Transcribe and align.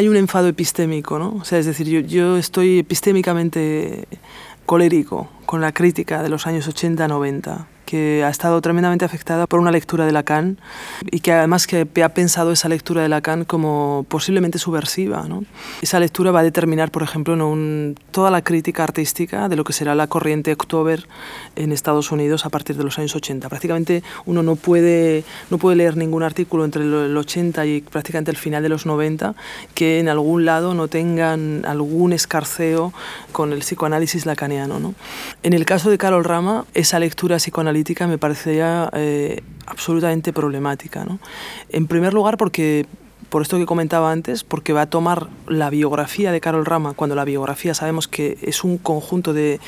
hay 0.00 0.08
un 0.08 0.16
enfado 0.16 0.48
epistémico, 0.48 1.18
¿no? 1.18 1.36
O 1.40 1.44
sea, 1.44 1.58
es 1.58 1.66
decir, 1.66 1.86
yo, 1.86 2.00
yo 2.00 2.38
estoy 2.38 2.78
epistémicamente 2.78 4.08
colérico 4.64 5.28
con 5.44 5.60
la 5.60 5.72
crítica 5.72 6.22
de 6.22 6.30
los 6.30 6.46
años 6.46 6.66
80-90 6.66 7.66
que 7.90 8.22
ha 8.24 8.28
estado 8.28 8.60
tremendamente 8.60 9.04
afectada 9.04 9.48
por 9.48 9.58
una 9.58 9.72
lectura 9.72 10.06
de 10.06 10.12
Lacan 10.12 10.58
y 11.10 11.18
que 11.18 11.32
además 11.32 11.66
que 11.66 11.88
ha 12.04 12.08
pensado 12.10 12.52
esa 12.52 12.68
lectura 12.68 13.02
de 13.02 13.08
Lacan 13.08 13.44
como 13.44 14.06
posiblemente 14.08 14.58
subversiva. 14.58 15.24
¿no? 15.28 15.42
Esa 15.82 15.98
lectura 15.98 16.30
va 16.30 16.38
a 16.38 16.42
determinar, 16.44 16.92
por 16.92 17.02
ejemplo, 17.02 17.34
un, 17.34 17.96
toda 18.12 18.30
la 18.30 18.42
crítica 18.42 18.84
artística 18.84 19.48
de 19.48 19.56
lo 19.56 19.64
que 19.64 19.72
será 19.72 19.96
la 19.96 20.06
corriente 20.06 20.52
October 20.52 21.08
en 21.56 21.72
Estados 21.72 22.12
Unidos 22.12 22.46
a 22.46 22.50
partir 22.50 22.76
de 22.76 22.84
los 22.84 22.96
años 23.00 23.16
80. 23.16 23.48
Prácticamente 23.48 24.04
uno 24.24 24.44
no 24.44 24.54
puede, 24.54 25.24
no 25.50 25.58
puede 25.58 25.74
leer 25.74 25.96
ningún 25.96 26.22
artículo 26.22 26.64
entre 26.64 26.84
el 26.84 27.16
80 27.16 27.66
y 27.66 27.80
prácticamente 27.80 28.30
el 28.30 28.36
final 28.36 28.62
de 28.62 28.68
los 28.68 28.86
90 28.86 29.34
que 29.74 29.98
en 29.98 30.08
algún 30.08 30.44
lado 30.44 30.74
no 30.74 30.86
tengan 30.86 31.64
algún 31.66 32.12
escarceo 32.12 32.92
con 33.32 33.52
el 33.52 33.60
psicoanálisis 33.60 34.26
lacaniano. 34.26 34.78
¿no? 34.78 34.94
En 35.42 35.54
el 35.54 35.64
caso 35.64 35.90
de 35.90 35.98
Carol 35.98 36.22
Rama, 36.22 36.66
esa 36.72 37.00
lectura 37.00 37.38
psicoanalítica 37.38 37.79
me 38.06 38.18
parecería 38.18 38.90
eh, 38.92 39.42
absolutamente 39.66 40.32
problemática. 40.32 41.04
¿no? 41.04 41.18
En 41.68 41.86
primer 41.86 42.14
lugar, 42.14 42.36
porque 42.36 42.86
por 43.30 43.42
esto 43.42 43.58
que 43.58 43.64
comentaba 43.64 44.10
antes, 44.10 44.42
porque 44.42 44.72
va 44.72 44.82
a 44.82 44.90
tomar 44.90 45.28
la 45.46 45.70
biografía 45.70 46.32
de 46.32 46.40
Carol 46.40 46.66
Rama, 46.66 46.94
cuando 46.94 47.14
la 47.14 47.24
biografía 47.24 47.74
sabemos 47.74 48.08
que 48.08 48.36
es 48.42 48.64
un 48.64 48.76
conjunto 48.76 49.32
de, 49.32 49.60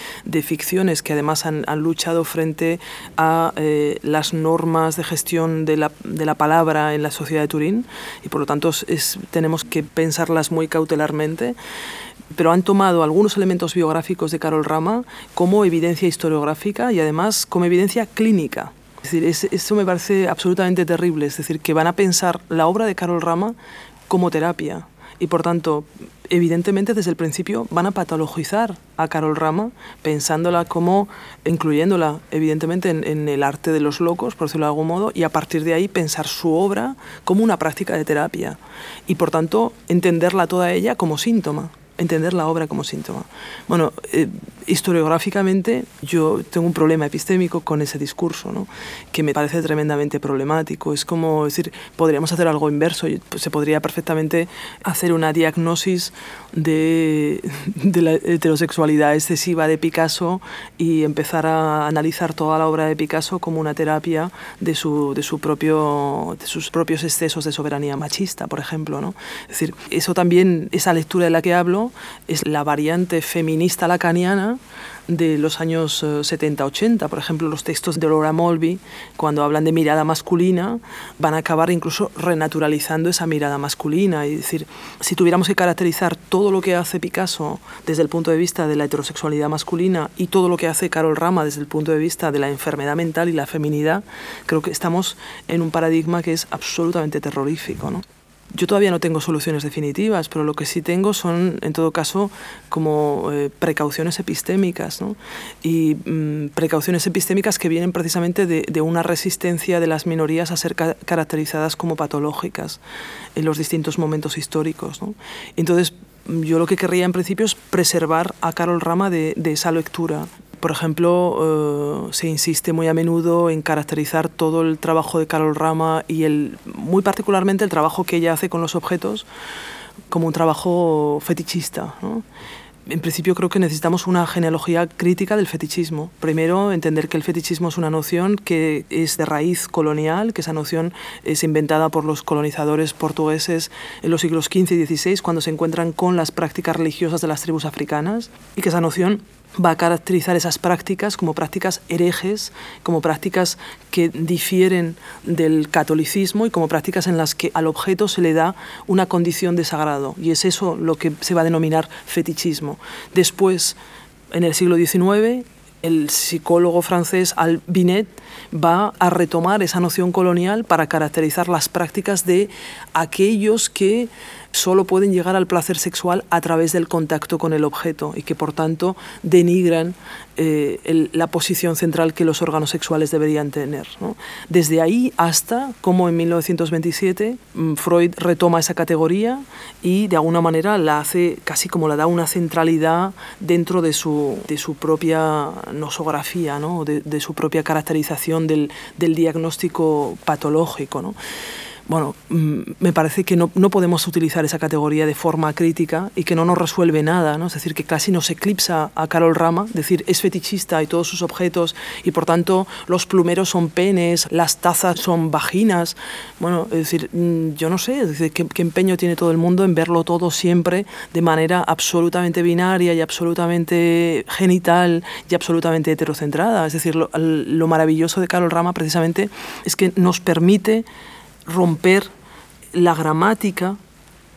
ficciones 0.43 1.02
que 1.02 1.12
además 1.12 1.47
han, 1.47 1.65
han 1.69 1.79
luchado 1.80 2.25
frente 2.25 2.80
a 3.16 3.52
eh, 3.57 3.98
las 4.02 4.35
normas 4.35 4.97
de 4.97 5.05
gestión 5.05 5.65
de 5.65 5.77
la, 5.77 5.93
de 6.02 6.27
la, 6.27 6.35
palabra 6.35 6.95
en 6.95 7.02
la 7.05 7.13
sociedad 7.13 7.43
de 7.43 7.49
Turín 7.49 7.85
y 8.24 8.29
por 8.29 8.41
lo 8.41 8.47
tanto 8.47 8.71
es, 8.88 9.19
tenemos 9.30 9.63
que 9.63 9.85
pensarlas 9.85 10.51
muy 10.51 10.66
cautelarmente 10.66 11.55
pero 12.37 12.53
han 12.53 12.63
tomado 12.63 13.03
algunos 13.03 13.37
elementos 13.37 13.75
biográficos 13.75 14.30
de 14.30 14.38
Carol 14.38 14.65
Rama 14.65 15.05
como 15.35 15.65
evidencia 15.65 16.09
historiográfica 16.09 16.93
y 16.93 17.01
además 17.01 17.47
como 17.47 17.65
evidencia 17.65 18.07
clínica. 18.07 18.73
Es 19.02 19.11
decir, 19.11 19.49
eso 19.51 19.74
me 19.74 19.85
parece 19.85 20.29
absolutamente 20.29 20.87
terrible, 20.87 21.27
es 21.27 21.37
decir, 21.37 21.61
que 21.61 21.74
van 21.74 21.89
a 21.89 21.95
pensar 21.95 22.41
la 22.49 22.66
obra 22.66 22.87
de 22.87 22.95
Carol 22.95 23.21
Rama 23.21 23.55
como 24.09 24.30
terapia 24.30 24.87
y 25.23 25.29
por 25.29 25.43
tanto, 25.43 25.85
evidentemente 26.30 26.95
desde 26.95 27.11
el 27.11 27.16
principio 27.16 27.69
van 27.71 27.87
a 27.87 27.93
patologizar 27.93 28.77
a 28.96 29.07
Carol 29.07 29.37
Rama 29.37 29.71
pensándola 30.02 30.65
como, 30.65 31.07
incluyéndola 31.45 32.19
evidentemente 32.33 32.91
en, 32.91 33.05
en, 33.05 33.29
el 33.29 33.45
arte 33.45 33.71
de 33.71 33.79
los 33.79 34.01
locos, 34.01 34.35
por 34.35 34.49
decirlo 34.49 34.67
de 34.67 34.71
algún 34.71 34.89
modo, 34.89 35.13
y 35.15 35.23
a 35.23 35.29
partir 35.29 35.63
de 35.63 35.74
ahí 35.74 35.87
pensar 35.87 36.27
su 36.27 36.52
obra 36.52 36.96
como 37.24 37.45
una 37.45 37.57
práctica 37.57 37.96
de 37.96 38.05
terapia 38.05 38.59
y 39.07 39.15
por 39.15 39.30
tanto 39.30 39.73
entenderla 39.87 40.49
toda 40.49 40.73
ella 40.73 40.96
como 40.96 41.19
síntoma 41.19 41.71
entender 42.03 42.35
la 42.35 42.47
obra 42.47 42.67
como 42.67 42.85
síntoma. 42.85 43.25
Bueno, 43.69 43.93
eh, 44.13 44.29
historiográficamente 44.67 45.85
yo 46.03 46.43
tengo 46.49 46.67
un 46.67 46.73
problema 46.73 47.07
epistémico 47.07 47.61
con 47.61 47.83
ese 47.83 47.99
discurso, 47.99 48.53
¿no? 48.53 48.67
que 49.13 49.23
me 49.23 49.33
parece 49.33 49.63
tremendamente 49.63 50.21
problemático. 50.21 50.93
Es 50.93 51.05
como 51.05 51.45
decir, 51.45 51.73
podríamos 51.97 52.33
hacer 52.33 52.49
algo 52.49 52.69
inverso, 52.69 53.07
se 53.37 53.51
podría 53.51 53.80
perfectamente 53.80 54.49
hacer 54.85 55.13
una 55.13 55.33
diagnosis 55.33 56.13
de, 56.53 57.41
de 57.77 58.03
la 58.03 58.13
heterosexualidad 58.13 59.15
excesiva 59.15 59.69
de 59.69 59.79
Picasso 59.79 60.41
y 60.79 61.05
empezar 61.05 61.47
a 61.47 61.87
analizar 61.87 62.35
toda 62.35 62.59
la 62.59 62.67
obra 62.67 62.87
de 62.87 62.97
Picasso 62.97 63.39
como 63.39 63.61
una 63.61 63.75
terapia 63.75 64.31
de, 64.61 64.75
su, 64.75 65.15
de, 65.15 65.23
su 65.23 65.39
propio, 65.39 66.37
de 66.39 66.47
sus 66.47 66.71
propios 66.71 67.05
excesos 67.05 67.45
de 67.45 67.53
soberanía 67.53 67.97
machista, 67.97 68.47
por 68.47 68.59
ejemplo. 68.59 69.00
¿no? 69.00 69.15
Es 69.43 69.61
decir, 69.61 69.75
eso 69.91 70.15
también, 70.15 70.69
esa 70.73 70.93
lectura 70.93 71.25
de 71.25 71.31
la 71.31 71.43
que 71.43 71.55
hablo, 71.55 71.91
es 72.28 72.47
la 72.47 72.65
variante 72.65 73.22
feminista 73.22 73.88
lacaniana 73.88 74.59
de 75.09 75.38
los 75.38 75.60
años 75.60 76.03
70-80. 76.03 77.06
Eh, 77.06 77.09
Por 77.09 77.19
ejemplo, 77.19 77.49
los 77.49 77.65
textos 77.65 77.99
de 77.99 78.06
Laura 78.06 78.33
Mulvey, 78.33 78.78
cuando 79.17 79.43
hablan 79.43 79.65
de 79.65 79.72
mirada 79.72 80.05
masculina, 80.05 80.78
van 81.19 81.34
a 81.34 81.39
acabar 81.39 81.71
incluso 81.71 82.11
renaturalizando 82.17 83.09
esa 83.09 83.27
mirada 83.27 83.59
masculina. 83.59 84.27
Es 84.27 84.37
decir, 84.39 84.67
si 85.00 85.15
tuviéramos 85.15 85.49
que 85.49 85.55
caracterizar 85.55 86.17
todo 86.17 86.50
lo 86.50 86.61
que 86.61 86.75
hace 86.75 87.00
Picasso 87.00 87.61
desde 87.87 88.03
el 88.03 88.09
punto 88.09 88.31
de 88.31 88.37
vista 88.37 88.67
de 88.67 88.77
la 88.77 88.84
heterosexualidad 88.84 89.49
masculina 89.49 90.11
y 90.17 90.28
todo 90.28 90.49
lo 90.49 90.56
que 90.56 90.69
hace 90.69 90.91
Carol 90.91 91.17
Rama 91.17 91.44
desde 91.44 91.61
el 91.61 91.67
punto 91.67 91.93
de 91.93 91.99
vista 91.99 92.33
de 92.33 92.38
la 92.38 92.49
enfermedad 92.49 92.97
mental 92.97 93.28
y 93.28 93.33
la 93.33 93.47
feminidad, 93.47 94.05
creo 94.47 94.62
que 94.62 94.71
estamos 94.71 95.17
en 95.49 95.62
un 95.62 95.71
paradigma 95.71 96.22
que 96.22 96.33
es 96.33 96.47
absolutamente 96.50 97.21
terrorífico. 97.21 97.91
¿no? 97.91 98.03
Yo 98.55 98.67
todavía 98.67 98.91
no 98.91 99.01
tengo 99.01 99.21
soluciones 99.21 99.63
definitivas, 99.63 100.29
pero 100.29 100.45
lo 100.45 100.53
que 100.53 100.67
sí 100.67 100.83
tengo 100.83 101.15
son, 101.15 101.59
en 101.63 101.73
todo 101.73 101.91
caso, 101.91 102.31
como 102.69 103.31
eh, 103.33 103.51
precauciones 103.59 104.19
epistémicas, 104.21 105.01
¿no? 105.01 105.17
Y 105.63 105.97
mmm, 106.05 106.49
precauciones 106.49 107.07
epistémicas 107.07 107.59
que 107.59 107.71
vienen 107.71 107.93
precisamente 107.93 108.47
de, 108.47 108.67
de, 108.71 108.81
una 108.83 109.03
resistencia 109.03 109.81
de 109.81 109.87
las 109.87 110.07
minorías 110.07 110.51
a 110.51 110.57
ser 110.59 110.75
ca 110.75 110.97
caracterizadas 111.07 111.77
como 111.77 111.97
patológicas 111.97 112.81
en 113.37 113.47
los 113.47 113.57
distintos 113.57 113.99
momentos 113.99 114.37
históricos, 114.37 115.01
¿no? 115.01 115.15
Entonces, 115.57 115.95
yo 116.27 116.59
lo 116.59 116.67
que 116.67 116.77
querría 116.77 117.07
en 117.07 117.13
principio 117.13 117.47
es 117.47 117.55
preservar 117.55 118.35
a 118.43 118.53
Carol 118.53 118.81
Rama 118.81 119.09
de 119.09 119.35
esa 119.47 119.73
lectura 119.73 120.27
por 120.62 120.71
ejemplo, 120.71 122.06
eh, 122.09 122.12
se 122.12 122.28
insiste 122.28 122.73
muy 122.73 122.87
a 122.87 122.95
menudo 122.95 123.50
en 123.50 123.62
caracterizar 123.62 124.28
todo 124.28 124.62
el 124.62 124.78
trabajo 124.78 125.19
de 125.19 125.27
Carol 125.27 125.56
Rama 125.56 126.05
y 126.06 126.23
el, 126.23 126.56
muy 126.77 127.03
particularmente 127.03 127.65
el 127.65 127.71
trabajo 127.71 128.05
que 128.05 128.15
ella 128.19 128.33
hace 128.33 128.49
con 128.49 128.61
los 128.61 128.77
objetos 128.77 129.27
como 130.09 130.28
un 130.28 130.33
trabajo 130.33 131.19
fetichista. 131.21 131.97
¿no? 132.00 132.23
En 132.89 133.00
principio 133.00 133.34
creo 133.34 133.49
que 133.49 133.59
necesitamos 133.59 134.06
una 134.06 134.25
genealogía 134.25 134.87
crítica 134.87 135.37
del 135.37 135.49
fetichismo. 135.49 136.12
Primero, 136.21 136.71
entender 136.71 137.09
que 137.09 137.17
el 137.17 137.25
fetichismo 137.25 137.69
es 137.69 137.77
una 137.77 137.91
noción 137.91 138.37
que 138.37 138.84
es 138.89 139.17
de 139.17 139.25
raíz 139.25 139.67
colonial, 139.67 140.33
que 140.33 140.43
esa 140.43 140.53
noción 140.53 140.93
es 141.25 141.43
inventada 141.43 141.89
por 141.89 142.05
los 142.05 142.23
colonizadores 142.23 142.93
portugueses 142.93 143.73
en 144.03 144.12
los 144.12 144.21
siglos 144.21 144.44
XV 144.44 144.73
y 144.73 144.87
XVI, 144.87 145.19
cuando 145.19 145.41
se 145.41 145.50
encuentran 145.50 145.91
con 145.91 146.17
las 146.17 146.31
prácticas 146.31 146.77
religiosas 146.77 147.21
de 147.21 147.27
las 147.27 147.43
tribus 147.43 147.65
africanas, 147.65 148.31
y 148.55 148.62
que 148.62 148.69
esa 148.69 148.81
noción 148.81 149.23
va 149.63 149.71
a 149.71 149.77
caracterizar 149.77 150.37
esas 150.37 150.59
prácticas 150.59 151.17
como 151.17 151.35
prácticas 151.35 151.81
herejes, 151.89 152.53
como 152.83 153.01
prácticas 153.01 153.59
que 153.91 154.09
difieren 154.09 154.97
del 155.25 155.69
catolicismo 155.69 156.47
y 156.47 156.51
como 156.51 156.69
prácticas 156.69 157.07
en 157.07 157.17
las 157.17 157.35
que 157.35 157.51
al 157.55 157.67
objeto 157.67 158.09
se 158.09 158.23
le 158.23 158.33
da 158.33 158.55
una 158.87 159.07
condición 159.07 159.57
de 159.57 159.65
sagrado. 159.65 160.15
Y 160.21 160.31
es 160.31 160.45
eso 160.45 160.77
lo 160.77 160.97
que 160.97 161.12
se 161.21 161.35
va 161.35 161.43
a 161.43 161.45
denominar 161.45 161.89
fetichismo. 162.07 162.79
Después, 163.15 163.77
en 164.33 164.45
el 164.45 164.55
siglo 164.55 164.77
XIX, 164.77 165.45
el 165.83 166.11
psicólogo 166.11 166.81
francés 166.81 167.35
Albinet 167.37 168.07
va 168.53 168.93
a 168.99 169.11
retomar 169.11 169.62
esa 169.62 169.81
noción 169.81 170.12
colonial 170.12 170.65
para 170.65 170.87
caracterizar 170.87 171.49
las 171.49 171.69
prácticas 171.69 172.25
de 172.25 172.49
aquellos 172.95 173.69
que 173.69 174.09
solo 174.53 174.85
pueden 174.85 175.13
llegar 175.13 175.37
al 175.37 175.47
placer 175.47 175.79
sexual 175.79 176.25
a 176.31 176.41
través 176.41 176.73
del 176.73 176.89
contacto 176.89 177.39
con 177.39 177.53
el 177.53 177.65
objeto 177.65 178.13
y 178.15 178.23
que 178.23 178.35
por 178.35 178.53
tanto 178.53 178.97
denigran 179.23 179.95
eh, 180.37 181.09
la 181.13 181.27
posición 181.27 181.77
central 181.77 182.15
que 182.15 182.25
los 182.25 182.43
órganos 182.43 182.71
sexuales 182.71 183.11
deberían 183.11 183.51
tener. 183.51 183.87
Desde 184.49 184.81
ahí 184.81 185.12
hasta 185.17 185.73
como 185.81 186.09
en 186.09 186.17
1927 186.17 187.37
mm, 187.55 187.75
Freud 187.75 188.15
retoma 188.17 188.61
esa 188.61 188.75
categoría 188.75 189.41
y 189.83 190.07
de 190.09 190.17
alguna 190.17 190.41
manera 190.41 190.79
la 190.79 191.01
hace 191.01 191.39
casi 191.45 191.69
como 191.69 191.89
la 191.89 191.97
da 191.97 192.07
una 192.07 192.27
centralidad 192.27 193.12
dentro 193.41 193.83
de 193.83 193.93
su, 193.93 194.39
de 194.49 194.59
su 194.59 194.75
propia 194.75 195.51
nosografía, 195.73 196.59
¿no? 196.59 196.85
de, 196.85 197.01
de 197.01 197.21
su 197.21 197.35
propia 197.35 197.62
caracterización 197.62 198.47
del, 198.47 198.71
del 198.97 199.15
diagnóstico 199.15 200.17
patológico. 200.25 201.03
¿no? 201.03 201.15
Bueno, 201.88 202.15
mm, 202.28 202.60
me 202.81 202.93
parece 202.93 203.25
que 203.25 203.37
no, 203.37 203.48
podemos 203.48 204.06
utilizar 204.06 204.44
esa 204.44 204.59
categoría 204.59 205.06
de 205.06 205.14
forma 205.14 205.52
crítica 205.52 206.11
y 206.14 206.25
que 206.25 206.34
no 206.34 206.44
nos 206.44 206.58
resuelve 206.58 207.02
nada, 207.02 207.38
¿no? 207.38 207.46
Es 207.46 207.55
decir, 207.55 207.75
que 207.75 207.84
casi 207.84 208.12
nos 208.12 208.31
eclipsa 208.31 208.90
a 208.94 209.06
Carol 209.06 209.34
Rama, 209.34 209.67
decir, 209.73 210.05
es 210.06 210.20
fetichista 210.20 210.82
y 210.82 210.87
todos 210.87 211.08
sus 211.08 211.23
objetos 211.23 211.75
y 212.05 212.11
por 212.11 212.26
tanto 212.26 212.67
los 212.87 213.06
plumeros 213.06 213.49
son 213.49 213.69
penes, 213.69 214.29
las 214.31 214.58
tazas 214.58 215.00
son 215.00 215.31
vaginas. 215.31 215.96
Bueno, 216.38 216.69
es 216.70 216.79
decir, 216.79 217.11
mm, 217.12 217.55
yo 217.55 217.69
no 217.70 217.79
sé, 217.79 218.00
es 218.00 218.08
decir, 218.08 218.32
¿qué, 218.32 218.62
empeño 218.62 218.96
tiene 218.96 219.17
todo 219.17 219.31
el 219.31 219.38
mundo 219.38 219.64
en 219.64 219.75
verlo 219.75 220.05
todo 220.05 220.31
siempre 220.31 220.87
de 221.12 221.23
manera 221.23 221.62
absolutamente 221.62 222.43
binaria 222.43 222.94
y 222.94 223.00
absolutamente 223.00 224.25
genital 224.28 225.02
y 225.28 225.35
absolutamente 225.35 225.90
heterocentrada. 225.90 226.67
Es 226.67 226.73
decir, 226.73 226.94
lo 226.94 227.67
maravilloso 227.67 228.20
de 228.20 228.28
Carol 228.28 228.50
Rama 228.50 228.73
precisamente 228.73 229.28
es 229.64 229.76
que 229.76 229.93
nos 229.96 230.20
permite 230.20 230.85
romper 231.47 232.09
la 232.73 232.94
gramática 232.94 233.77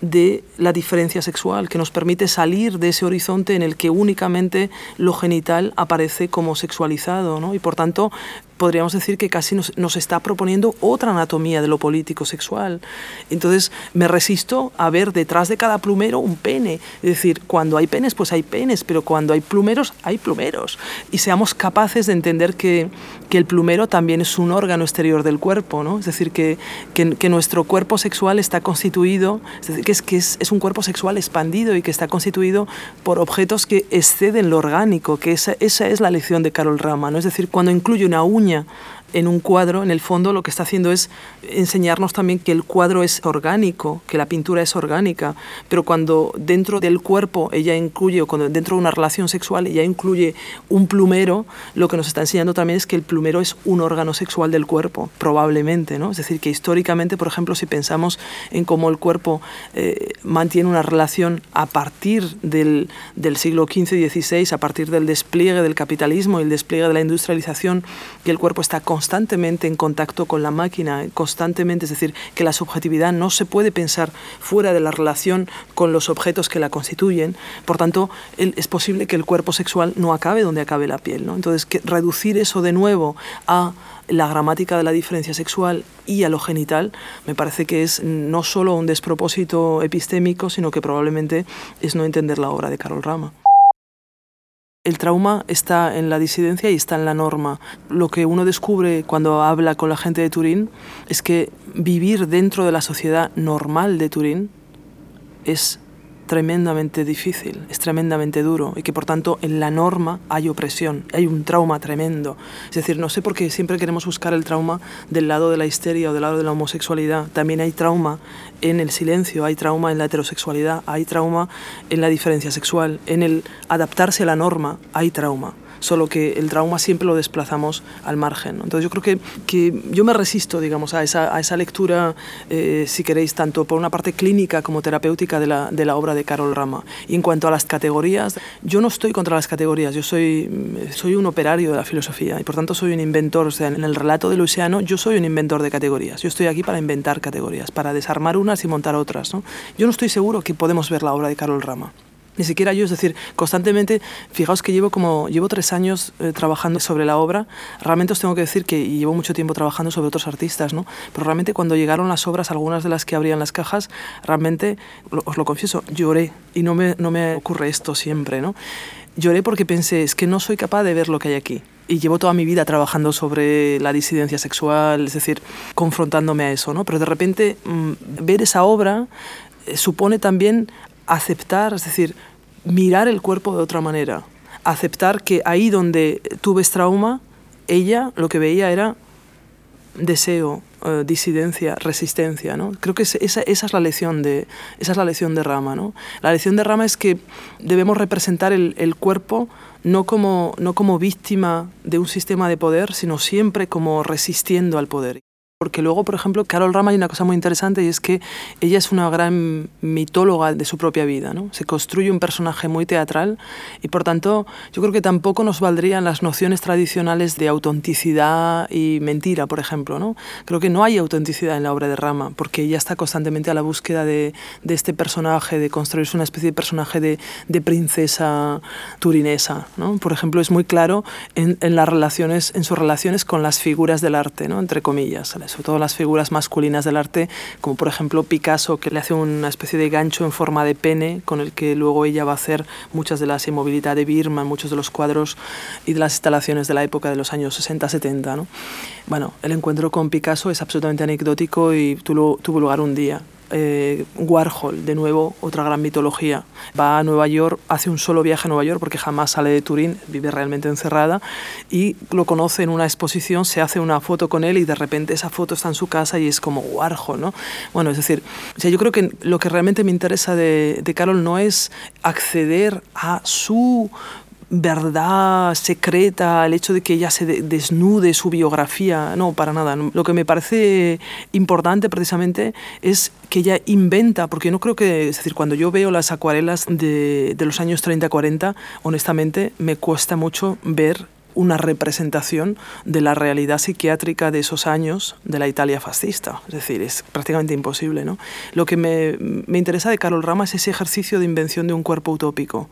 de 0.02 0.44
la 0.58 0.74
diferencia 0.74 1.22
sexual, 1.22 1.70
que 1.70 1.78
nos 1.78 1.90
permite 1.90 2.28
salir 2.28 2.80
de 2.80 2.90
ese 2.90 3.06
horizonte 3.06 3.56
en 3.56 3.64
el 3.64 3.76
que 3.76 3.90
únicamente 3.90 4.70
lo 4.98 5.14
genital 5.14 5.74
aparece 5.78 6.28
como 6.28 6.56
sexualizado, 6.56 7.40
¿no? 7.40 7.56
Y 7.56 7.60
por 7.60 7.76
tanto, 7.76 8.12
podríamos 8.58 8.94
decir 8.94 9.18
que 9.18 9.30
casi 9.30 9.56
nos, 9.56 9.78
nos, 9.78 9.96
está 9.98 10.20
proponiendo 10.20 10.76
otra 10.82 11.12
anatomía 11.12 11.62
de 11.62 11.68
lo 11.68 11.78
político 11.78 12.26
sexual. 12.26 12.82
Entonces 13.30 13.72
me 13.94 14.08
resisto 14.08 14.72
a 14.78 14.90
ver 14.90 15.14
detrás 15.14 15.50
de 15.50 15.58
cada 15.58 15.78
plumero 15.78 16.20
un 16.20 16.36
pene. 16.36 16.76
Es 17.04 17.10
decir, 17.10 17.42
cuando 17.48 17.78
hay 17.78 17.88
penes, 17.88 18.16
pues 18.16 18.32
hay 18.32 18.44
penes, 18.44 18.84
pero 18.84 19.02
cuando 19.02 19.34
hay 19.34 19.42
plumeros, 19.42 19.94
hay 20.04 20.18
plumeros. 20.18 20.80
Y 21.12 21.18
seamos 21.18 21.54
capaces 21.54 22.06
de 22.06 22.14
entender 22.14 22.56
que, 22.56 22.90
que 23.30 23.38
el 23.38 23.46
plumero 23.46 23.88
también 23.88 24.22
es 24.22 24.38
un 24.38 24.52
órgano 24.52 24.84
exterior 24.84 25.24
del 25.24 25.40
cuerpo, 25.40 25.84
¿no? 25.84 26.00
Es 26.00 26.06
decir, 26.06 26.32
que, 26.32 26.58
que, 26.94 27.16
que 27.16 27.30
nuestro 27.30 27.64
cuerpo 27.64 27.98
sexual 27.98 28.40
está 28.40 28.62
constituido, 28.62 29.42
es 29.62 29.68
decir, 29.68 29.84
que, 29.84 29.92
es, 29.92 30.02
que 30.02 30.18
es, 30.18 30.38
es, 30.40 30.52
un 30.52 30.60
cuerpo 30.60 30.82
sexual 30.84 31.18
expandido 31.18 31.76
y 31.76 31.82
que 31.82 31.92
está 31.92 32.08
constituido 32.08 32.68
por 33.04 33.20
objetos 33.20 33.66
que 33.66 33.86
exceden 33.92 34.50
lo 34.50 34.58
orgánico, 34.58 35.18
que 35.18 35.32
esa, 35.32 35.56
esa 35.60 35.88
es 35.88 36.00
la 36.00 36.12
lección 36.12 36.44
de 36.44 36.52
Carol 36.52 36.80
Rama, 36.80 37.12
¿no? 37.12 37.18
Es 37.18 37.26
decir, 37.26 37.50
cuando 37.50 37.72
incluye 37.72 38.06
una 38.06 38.24
uña 38.24 38.45
питання 38.46 38.66
en 39.16 39.30
un 39.30 39.40
cuadro, 39.40 39.82
en 39.82 39.92
el 39.92 40.02
fondo 40.02 40.34
lo 40.34 40.44
que 40.44 40.52
está 40.52 40.64
haciendo 40.64 40.92
es 40.92 41.10
enseñarnos 41.50 42.12
también 42.12 42.38
que 42.38 42.52
el 42.52 42.64
cuadro 42.64 43.02
es 43.02 43.22
orgánico, 43.24 44.02
que 44.08 44.18
la 44.18 44.26
pintura 44.26 44.62
es 44.62 44.76
orgánica, 44.76 45.36
pero 45.70 45.84
cuando 45.84 46.34
dentro 46.38 46.82
del 46.82 47.00
cuerpo 47.00 47.50
ella 47.54 47.78
incluye, 47.78 48.22
o 48.22 48.28
cuando 48.28 48.50
dentro 48.50 48.76
de 48.76 48.82
una 48.82 48.92
relación 48.92 49.30
sexual 49.30 49.68
ella 49.68 49.84
incluye 49.84 50.36
un 50.68 50.88
plumero, 50.88 51.46
lo 51.76 51.88
que 51.88 51.96
nos 51.96 52.08
está 52.08 52.22
enseñando 52.22 52.54
también 52.54 52.76
es 52.76 52.86
que 52.86 52.98
el 52.98 53.04
plumero 53.04 53.40
es 53.40 53.56
un 53.64 53.80
órgano 53.80 54.14
sexual 54.14 54.52
del 54.52 54.66
cuerpo, 54.66 55.10
probablemente, 55.18 55.98
¿no? 55.98 56.12
Es 56.12 56.18
decir, 56.18 56.42
que 56.42 56.50
históricamente, 56.50 57.16
por 57.16 57.30
ejemplo, 57.30 57.56
si 57.56 57.68
pensamos 57.68 58.20
en 58.52 58.66
cómo 58.66 58.90
el 58.90 58.98
cuerpo 58.98 59.42
eh, 59.76 60.12
mantiene 60.24 60.70
una 60.70 60.82
relación 60.82 61.42
a 61.54 61.68
partir 61.68 62.36
del, 62.42 62.90
del 63.16 63.38
siglo 63.38 63.64
XV 63.64 63.94
y 63.94 64.10
XVI, 64.10 64.54
a 64.54 64.58
partir 64.58 64.92
del 64.92 65.06
despliegue 65.06 65.62
del 65.62 65.74
capitalismo 65.74 66.42
y 66.42 66.44
el 66.44 66.50
despliegue 66.50 66.90
de 66.90 66.94
la 66.94 67.00
industrialización, 67.00 67.86
que 68.26 68.32
el 68.32 68.40
cuerpo 68.40 68.60
está 68.60 68.82
constantemente 68.82 69.05
en 69.14 69.76
contacto 69.76 70.26
con 70.26 70.44
la 70.44 70.52
máquina, 70.52 71.06
constantemente, 71.14 71.86
es 71.86 71.92
decir, 71.92 72.14
que 72.34 72.44
la 72.44 72.54
subjetividad 72.54 73.14
no 73.14 73.30
se 73.30 73.46
puede 73.46 73.72
pensar 73.72 74.12
fuera 74.40 74.74
de 74.74 74.80
la 74.80 74.92
relación 74.92 75.48
con 75.74 75.94
los 75.94 76.10
objetos 76.10 76.50
que 76.50 76.60
la 76.60 76.70
constituyen, 76.70 77.36
por 77.66 77.78
tanto, 77.78 78.10
es 78.38 78.68
posible 78.68 79.08
que 79.08 79.16
el 79.16 79.26
cuerpo 79.26 79.54
sexual 79.54 79.94
no 79.96 80.14
acabe 80.14 80.42
donde 80.42 80.62
acabe 80.62 80.88
la 80.88 80.98
piel. 80.98 81.26
¿no? 81.26 81.36
Entonces, 81.36 81.68
reducir 81.84 82.38
eso 82.38 82.62
de 82.62 82.74
nuevo 82.74 83.16
a 83.48 83.74
la 84.08 84.28
gramática 84.28 84.78
de 84.78 84.84
la 84.84 84.92
diferencia 84.92 85.34
sexual 85.34 85.84
y 86.06 86.24
a 86.24 86.30
lo 86.30 86.40
genital, 86.40 86.92
me 87.26 87.36
parece 87.36 87.66
que 87.66 87.84
es 87.84 88.04
no 88.04 88.44
solo 88.44 88.76
un 88.76 88.86
despropósito 88.86 89.82
epistémico, 89.82 90.50
sino 90.50 90.72
que 90.72 90.82
probablemente 90.82 91.46
es 91.82 91.96
no 91.96 92.06
entender 92.06 92.38
la 92.38 92.50
obra 92.50 92.70
de 92.70 92.78
Carol 92.78 93.02
Rama. 93.02 93.32
El 94.86 95.00
trauma 95.00 95.44
está 95.48 95.98
en 95.98 96.12
la 96.12 96.20
disidencia 96.20 96.70
y 96.70 96.76
está 96.76 96.94
en 96.94 97.06
la 97.06 97.16
norma. 97.16 97.60
Lo 97.90 98.08
que 98.10 98.28
uno 98.28 98.46
descubre 98.46 99.04
cuando 99.04 99.42
habla 99.42 99.74
con 99.74 99.90
la 99.90 99.98
gente 99.98 100.22
de 100.22 100.30
Turín 100.30 100.70
es 101.10 101.24
que 101.24 101.52
vivir 101.74 102.28
dentro 102.28 102.66
de 102.66 102.72
la 102.72 102.82
sociedad 102.82 103.32
normal 103.36 103.98
de 103.98 104.10
Turín 104.10 104.52
es 105.44 105.80
tremendamente 106.28 107.06
difícil, 107.06 107.66
es 107.70 107.80
tremendamente 107.80 108.44
duro 108.44 108.74
y 108.76 108.84
que 108.84 108.94
por 108.94 109.06
tanto 109.06 109.38
en 109.42 109.60
la 109.60 109.72
norma 109.72 110.20
hay 110.30 110.50
opresión, 110.50 111.06
hay 111.14 111.28
un 111.28 111.44
trauma 111.44 111.80
tremendo. 111.80 112.38
Es 112.70 112.76
decir, 112.76 112.98
no 112.98 113.10
sé 113.10 113.22
por 113.22 113.34
qué 113.34 113.50
siempre 113.50 113.78
queremos 113.78 114.06
buscar 114.06 114.34
el 114.34 114.44
trauma 114.44 114.80
del 115.10 115.28
lado 115.28 115.52
de 115.52 115.58
la 115.58 115.66
histeria 115.66 116.10
o 116.10 116.14
del 116.14 116.22
lado 116.22 116.38
de 116.38 116.44
la 116.44 116.52
homosexualidad. 116.52 117.28
También 117.34 117.62
hay 117.62 117.72
trauma 117.72 118.20
en 118.62 118.80
el 118.80 118.90
silencio, 118.90 119.46
hay 119.46 119.56
trauma 119.56 119.92
en 119.92 119.98
la 119.98 120.06
heterosexualidad, 120.06 120.84
hay 120.86 121.06
trauma 121.06 121.50
en 121.90 122.02
la 122.02 122.10
diferencia 122.10 122.52
sexual, 122.52 123.00
en 123.06 123.24
el 123.24 123.44
adaptarse 123.70 124.24
a 124.24 124.26
la 124.26 124.36
norma, 124.36 124.78
hay 124.94 125.12
trauma 125.12 125.54
solo 125.80 126.08
que 126.08 126.34
el 126.34 126.50
trauma 126.50 126.80
siempre 126.80 127.08
lo 127.08 127.16
desplazamos 127.16 127.84
al 128.04 128.18
margen. 128.18 128.62
Entonces 128.64 128.84
yo 128.84 128.90
creo 128.90 129.04
que, 129.04 129.20
que, 129.46 129.82
yo 129.92 130.04
me 130.04 130.14
resisto, 130.14 130.60
digamos, 130.60 130.94
a 130.94 131.04
esa, 131.04 131.36
a 131.36 131.40
esa 131.40 131.58
lectura, 131.58 132.16
eh, 132.50 132.86
si 132.88 133.04
queréis, 133.04 133.34
tanto 133.34 133.66
por 133.66 133.78
una 133.78 133.90
parte 133.90 134.14
clínica 134.14 134.62
como 134.62 134.82
terapéutica 134.82 135.40
de 135.40 135.48
la, 135.48 135.70
de 135.72 135.86
la 135.86 135.96
obra 135.96 136.14
de 136.14 136.24
Carol 136.24 136.56
Rama. 136.56 136.84
Y 137.08 137.16
en 137.16 137.22
cuanto 137.22 137.48
a 137.48 137.52
las 137.52 137.66
categorías, 137.66 138.40
yo 138.62 138.82
no 138.82 138.88
estoy 138.88 139.12
contra 139.12 139.36
las 139.36 139.48
categorías, 139.48 139.94
yo 139.94 140.04
soy, 140.04 140.50
soy 140.92 141.16
un 141.16 141.26
operario 141.26 141.72
de 141.72 141.78
la 141.78 141.84
filosofía 141.84 142.40
y 142.40 142.44
por 142.44 142.56
tanto 142.56 142.74
soy 142.74 142.94
un 142.94 143.00
inventor. 143.00 143.48
O 143.48 143.52
sea, 143.52 143.68
en 143.68 143.84
el 143.84 143.96
relato 143.96 144.30
de 144.30 144.38
Luciano 144.38 144.82
yo 144.82 144.98
soy 144.98 145.18
un 145.18 145.26
inventor 145.26 145.62
de 145.62 145.72
categorías. 145.72 146.22
Yo 146.22 146.28
estoy 146.28 146.48
aquí 146.48 146.64
para 146.64 146.80
inventar 146.80 147.22
categorías, 147.22 147.72
para 147.72 147.94
desarmar 147.94 148.38
unas 148.38 148.64
y 148.64 148.68
montar 148.68 148.96
otras. 148.96 149.34
¿no? 149.34 149.44
Yo 149.78 149.86
no 149.88 149.92
estoy 149.92 150.10
seguro 150.10 150.42
que 150.42 150.54
podemos 150.54 150.90
ver 150.90 151.04
la 151.04 151.14
obra 151.14 151.28
de 151.28 151.36
Carol 151.36 151.62
Rama. 151.62 151.94
Ni 152.38 152.44
siquiera 152.44 152.74
yo, 152.74 152.86
es 152.86 152.92
decir, 152.92 153.16
constantemente, 153.36 154.02
fijaos 154.32 154.62
que 154.62 154.72
llevo 154.72 154.90
como, 154.90 155.30
llevo 155.30 155.48
tres 155.48 155.74
años 155.74 156.14
eh, 156.20 156.34
trabajando 156.34 156.80
sobre 156.80 157.06
la 157.06 157.18
obra, 157.18 157.48
realmente 157.82 158.14
os 158.14 158.20
tengo 158.20 158.36
que 158.36 158.42
decir 158.42 158.66
que 158.66 158.88
llevo 158.88 159.14
mucho 159.14 159.34
tiempo 159.34 159.54
trabajando 159.54 159.92
sobre 159.92 160.08
otros 160.08 160.28
artistas, 160.28 160.74
¿no? 160.74 160.86
Pero 161.14 161.26
realmente 161.26 161.54
cuando 161.54 161.76
llegaron 161.76 162.10
las 162.10 162.28
obras, 162.28 162.52
algunas 162.52 162.84
de 162.84 162.90
las 162.90 163.06
que 163.06 163.16
abrían 163.16 163.40
las 163.40 163.52
cajas, 163.52 163.90
realmente, 164.24 164.78
os 165.10 165.38
lo 165.38 165.46
confieso, 165.46 165.84
lloré, 165.90 166.34
y 166.54 166.64
no 166.64 166.76
me, 166.76 166.96
no 166.98 167.12
me 167.12 167.36
ocurre 167.36 167.70
esto 167.70 167.96
siempre, 167.96 168.42
¿no? 168.42 168.56
Lloré 169.18 169.44
porque 169.44 169.66
pensé, 169.66 170.04
es 170.04 170.14
que 170.14 170.28
no 170.28 170.42
soy 170.42 170.58
capaz 170.58 170.84
de 170.84 170.94
ver 170.94 171.08
lo 171.08 171.20
que 171.20 171.30
hay 171.30 171.36
aquí. 171.36 171.62
Y 171.88 172.00
llevo 172.00 172.20
toda 172.20 172.34
mi 172.34 172.44
vida 172.44 172.66
trabajando 172.66 173.14
sobre 173.14 173.80
la 173.80 173.94
disidencia 173.94 174.38
sexual, 174.38 175.06
es 175.06 175.14
decir, 175.14 175.42
confrontándome 175.74 176.44
a 176.44 176.52
eso, 176.52 176.74
¿no? 176.74 176.84
Pero 176.84 177.00
de 177.00 177.06
repente 177.06 177.58
mmm, 177.64 177.94
ver 178.22 178.42
esa 178.42 178.64
obra 178.64 179.08
eh, 179.68 179.78
supone 179.78 180.20
también 180.20 180.70
aceptar, 181.08 181.74
es 181.74 181.86
decir, 181.86 182.16
mirar 182.64 183.08
el 183.08 183.22
cuerpo 183.22 183.56
de 183.56 183.64
otra 183.64 183.82
manera, 183.82 184.24
aceptar 184.64 185.24
que 185.24 185.42
ahí 185.46 185.70
donde 185.70 186.22
tú 186.42 186.54
ves 186.54 186.72
trauma, 186.72 187.22
ella 187.68 188.12
lo 188.16 188.30
que 188.30 188.40
veía 188.40 188.72
era 188.72 188.96
deseo, 189.96 190.62
uh, 190.82 191.04
disidencia, 191.04 191.76
resistencia, 191.76 192.58
¿no? 192.58 192.72
Creo 192.80 192.94
que 192.94 193.04
esa, 193.04 193.18
esa, 193.20 193.42
es 193.42 193.74
la 193.74 193.80
lección 193.80 194.22
de 194.24 194.48
esa 194.80 194.92
es 194.92 194.98
la 194.98 195.06
lección 195.06 195.36
de 195.36 195.44
Rama, 195.44 195.76
¿no? 195.76 195.94
La 196.22 196.32
lección 196.32 196.56
de 196.56 196.64
Rama 196.64 196.86
es 196.86 196.98
que 196.98 197.18
debemos 197.60 197.98
representar 197.98 198.52
el, 198.54 198.76
el 198.78 198.96
cuerpo 198.96 199.48
no 199.84 200.04
como, 200.04 200.56
no 200.58 200.74
como 200.74 200.98
víctima 200.98 201.70
de 201.84 202.00
un 202.00 202.08
sistema 202.08 202.50
de 202.50 202.58
poder, 202.58 202.94
sino 202.94 203.20
siempre 203.20 203.68
como 203.68 204.04
resistiendo 204.04 204.80
al 204.80 204.88
poder. 204.88 205.22
Porque 205.66 205.82
luego, 205.82 206.04
por 206.04 206.14
ejemplo, 206.14 206.46
Carol 206.46 206.76
Rama 206.76 206.92
hay 206.92 206.98
una 206.98 207.08
cosa 207.08 207.24
muy 207.24 207.34
interesante 207.34 207.84
y 207.84 207.88
es 207.88 208.00
que 208.00 208.22
ella 208.62 208.78
es 208.78 208.92
una 208.92 209.10
gran 209.10 209.68
mitóloga 209.82 210.54
de 210.54 210.64
su 210.64 210.78
propia 210.78 211.06
vida. 211.06 211.34
¿no? 211.34 211.50
Se 211.54 211.66
construye 211.66 212.12
un 212.12 212.20
personaje 212.20 212.68
muy 212.68 212.86
teatral 212.86 213.40
y, 213.82 213.88
por 213.88 214.04
tanto, 214.04 214.46
yo 214.74 214.84
creo 214.84 214.94
que 214.94 215.02
tampoco 215.02 215.44
nos 215.44 215.62
valdrían 215.62 216.04
las 216.04 216.22
nociones 216.22 216.62
tradicionales 216.62 217.38
de 217.38 217.48
autenticidad 217.48 218.70
y 218.70 219.00
mentira, 219.02 219.48
por 219.48 219.58
ejemplo. 219.58 219.98
¿no? 219.98 220.16
Creo 220.46 220.60
que 220.60 220.70
no 220.70 220.84
hay 220.84 221.00
autenticidad 221.00 221.58
en 221.58 221.64
la 221.64 221.74
obra 221.74 221.88
de 221.88 221.96
Rama 221.96 222.30
porque 222.36 222.62
ella 222.62 222.78
está 222.78 222.96
constantemente 222.96 223.50
a 223.50 223.56
la 223.56 223.62
búsqueda 223.64 224.06
de, 224.06 224.36
de 224.62 224.74
este 224.76 224.94
personaje, 224.94 225.58
de 225.58 225.72
construirse 225.72 226.16
una 226.16 226.26
especie 226.26 226.52
de 226.52 226.54
personaje 226.54 227.00
de, 227.00 227.18
de 227.48 227.62
princesa 227.62 228.62
turinesa. 229.00 229.66
¿no? 229.78 229.98
Por 229.98 230.14
ejemplo, 230.14 230.42
es 230.42 230.52
muy 230.52 230.64
claro 230.64 231.04
en, 231.34 231.58
en, 231.62 231.76
las 231.76 231.90
relaciones, 231.90 232.52
en 232.54 232.64
sus 232.64 232.78
relaciones 232.78 233.26
con 233.26 233.42
las 233.42 233.58
figuras 233.58 234.02
del 234.02 234.14
arte, 234.14 234.48
¿no? 234.48 234.60
entre 234.60 234.84
comillas 234.84 235.36
sobre 235.56 235.64
todo 235.68 235.80
las 235.80 235.96
figuras 235.96 236.34
masculinas 236.34 236.84
del 236.84 236.98
arte, 236.98 237.30
como 237.62 237.78
por 237.78 237.88
ejemplo 237.88 238.24
Picasso, 238.24 238.76
que 238.76 238.92
le 238.92 239.00
hace 239.00 239.14
una 239.14 239.48
especie 239.48 239.80
de 239.80 239.90
gancho 239.90 240.26
en 240.26 240.34
forma 240.34 240.66
de 240.66 240.76
pene, 240.76 241.22
con 241.24 241.40
el 241.40 241.54
que 241.54 241.76
luego 241.76 242.04
ella 242.04 242.26
va 242.26 242.34
a 242.34 242.36
hacer 242.36 242.66
muchas 242.92 243.22
de 243.22 243.26
las 243.26 243.48
inmovilidades 243.48 243.96
de 243.96 244.04
Birman, 244.04 244.46
muchos 244.46 244.70
de 244.70 244.76
los 244.76 244.90
cuadros 244.90 245.38
y 245.86 245.94
de 245.94 246.00
las 246.00 246.16
instalaciones 246.16 246.68
de 246.68 246.74
la 246.74 246.84
época 246.84 247.10
de 247.10 247.16
los 247.16 247.32
años 247.32 247.58
60-70. 247.58 248.36
¿no? 248.36 248.48
Bueno, 249.08 249.32
el 249.44 249.54
encuentro 249.54 249.92
con 249.92 250.10
Picasso 250.10 250.52
es 250.52 250.62
absolutamente 250.62 251.06
anecdótico 251.06 251.74
y 251.74 251.96
tuvo 251.96 252.60
lugar 252.60 252.82
un 252.82 252.94
día 252.94 253.22
eh, 253.52 254.06
Warhol, 254.16 254.86
de 254.86 254.96
nuevo, 254.96 255.36
otra 255.42 255.64
gran 255.64 255.82
mitología. 255.82 256.44
Va 256.80 257.00
a 257.00 257.04
Nueva 257.04 257.28
York, 257.28 257.60
hace 257.68 257.90
un 257.90 257.98
solo 257.98 258.24
viaje 258.24 258.48
a 258.48 258.50
Nueva 258.50 258.64
York 258.64 258.80
porque 258.80 258.98
jamás 258.98 259.32
sale 259.32 259.50
de 259.50 259.62
Turín, 259.62 260.00
vive 260.08 260.32
realmente 260.32 260.68
encerrada, 260.68 261.22
y 261.70 261.96
lo 262.12 262.26
conoce 262.26 262.64
en 262.64 262.70
una 262.70 262.86
exposición, 262.86 263.46
se 263.46 263.62
hace 263.62 263.80
una 263.80 264.00
foto 264.00 264.30
con 264.30 264.44
él 264.44 264.58
y 264.58 264.66
de 264.66 264.76
repente 264.76 265.14
esa 265.14 265.30
foto 265.30 265.56
está 265.56 265.68
en 265.70 265.76
su 265.76 265.88
casa 265.88 266.20
y 266.20 266.28
es 266.28 266.42
como 266.42 266.62
Warhol, 266.62 267.20
¿no? 267.20 267.34
Bueno, 267.74 267.92
es 267.92 267.98
decir, 267.98 268.24
o 268.58 268.60
sea, 268.60 268.70
yo 268.70 268.78
creo 268.78 268.92
que 268.92 269.12
lo 269.22 269.40
que 269.40 269.50
realmente 269.50 269.84
me 269.84 269.92
interesa 269.92 270.36
de, 270.36 270.80
de 270.84 270.94
Carol 270.94 271.24
no 271.24 271.38
es 271.38 271.72
acceder 272.04 272.84
a 272.94 273.22
su 273.24 273.90
verdad 274.50 275.54
secreta, 275.56 276.46
el 276.46 276.54
hecho 276.54 276.74
de 276.74 276.82
que 276.82 276.94
ella 276.94 277.10
se 277.10 277.26
desnude 277.26 278.14
su 278.14 278.30
biografía, 278.30 279.16
no, 279.16 279.34
para 279.34 279.54
nada. 279.54 279.76
Lo 279.76 280.04
que 280.04 280.14
me 280.14 280.26
parece 280.26 281.00
importante 281.32 281.90
precisamente 281.90 282.54
es 282.82 283.12
que 283.30 283.40
ella 283.40 283.60
inventa, 283.66 284.28
porque 284.28 284.52
no 284.52 284.60
creo 284.60 284.76
que, 284.76 285.10
es 285.10 285.18
decir, 285.18 285.34
cuando 285.34 285.56
yo 285.56 285.72
veo 285.72 285.92
las 285.92 286.12
acuarelas 286.12 286.66
de, 286.70 287.34
de 287.36 287.46
los 287.46 287.60
años 287.60 287.84
30-40, 287.84 288.56
honestamente 288.84 289.54
me 289.58 289.76
cuesta 289.76 290.16
mucho 290.16 290.58
ver 290.64 291.08
una 291.36 291.58
representación 291.58 292.58
de 292.86 293.02
la 293.02 293.14
realidad 293.14 293.60
psiquiátrica 293.60 294.32
de 294.32 294.40
esos 294.40 294.68
años 294.68 295.16
de 295.24 295.40
la 295.40 295.48
Italia 295.48 295.80
fascista. 295.80 296.42
Es 296.48 296.56
decir, 296.56 296.82
es 296.82 297.04
prácticamente 297.12 297.54
imposible. 297.54 298.06
¿no? 298.06 298.18
Lo 298.54 298.66
que 298.66 298.78
me, 298.78 299.18
me 299.20 299.58
interesa 299.58 299.90
de 299.90 299.98
Carol 299.98 300.24
Rama 300.24 300.46
es 300.46 300.56
ese 300.56 300.72
ejercicio 300.72 301.20
de 301.20 301.26
invención 301.26 301.68
de 301.68 301.74
un 301.74 301.84
cuerpo 301.84 302.12
utópico, 302.12 302.70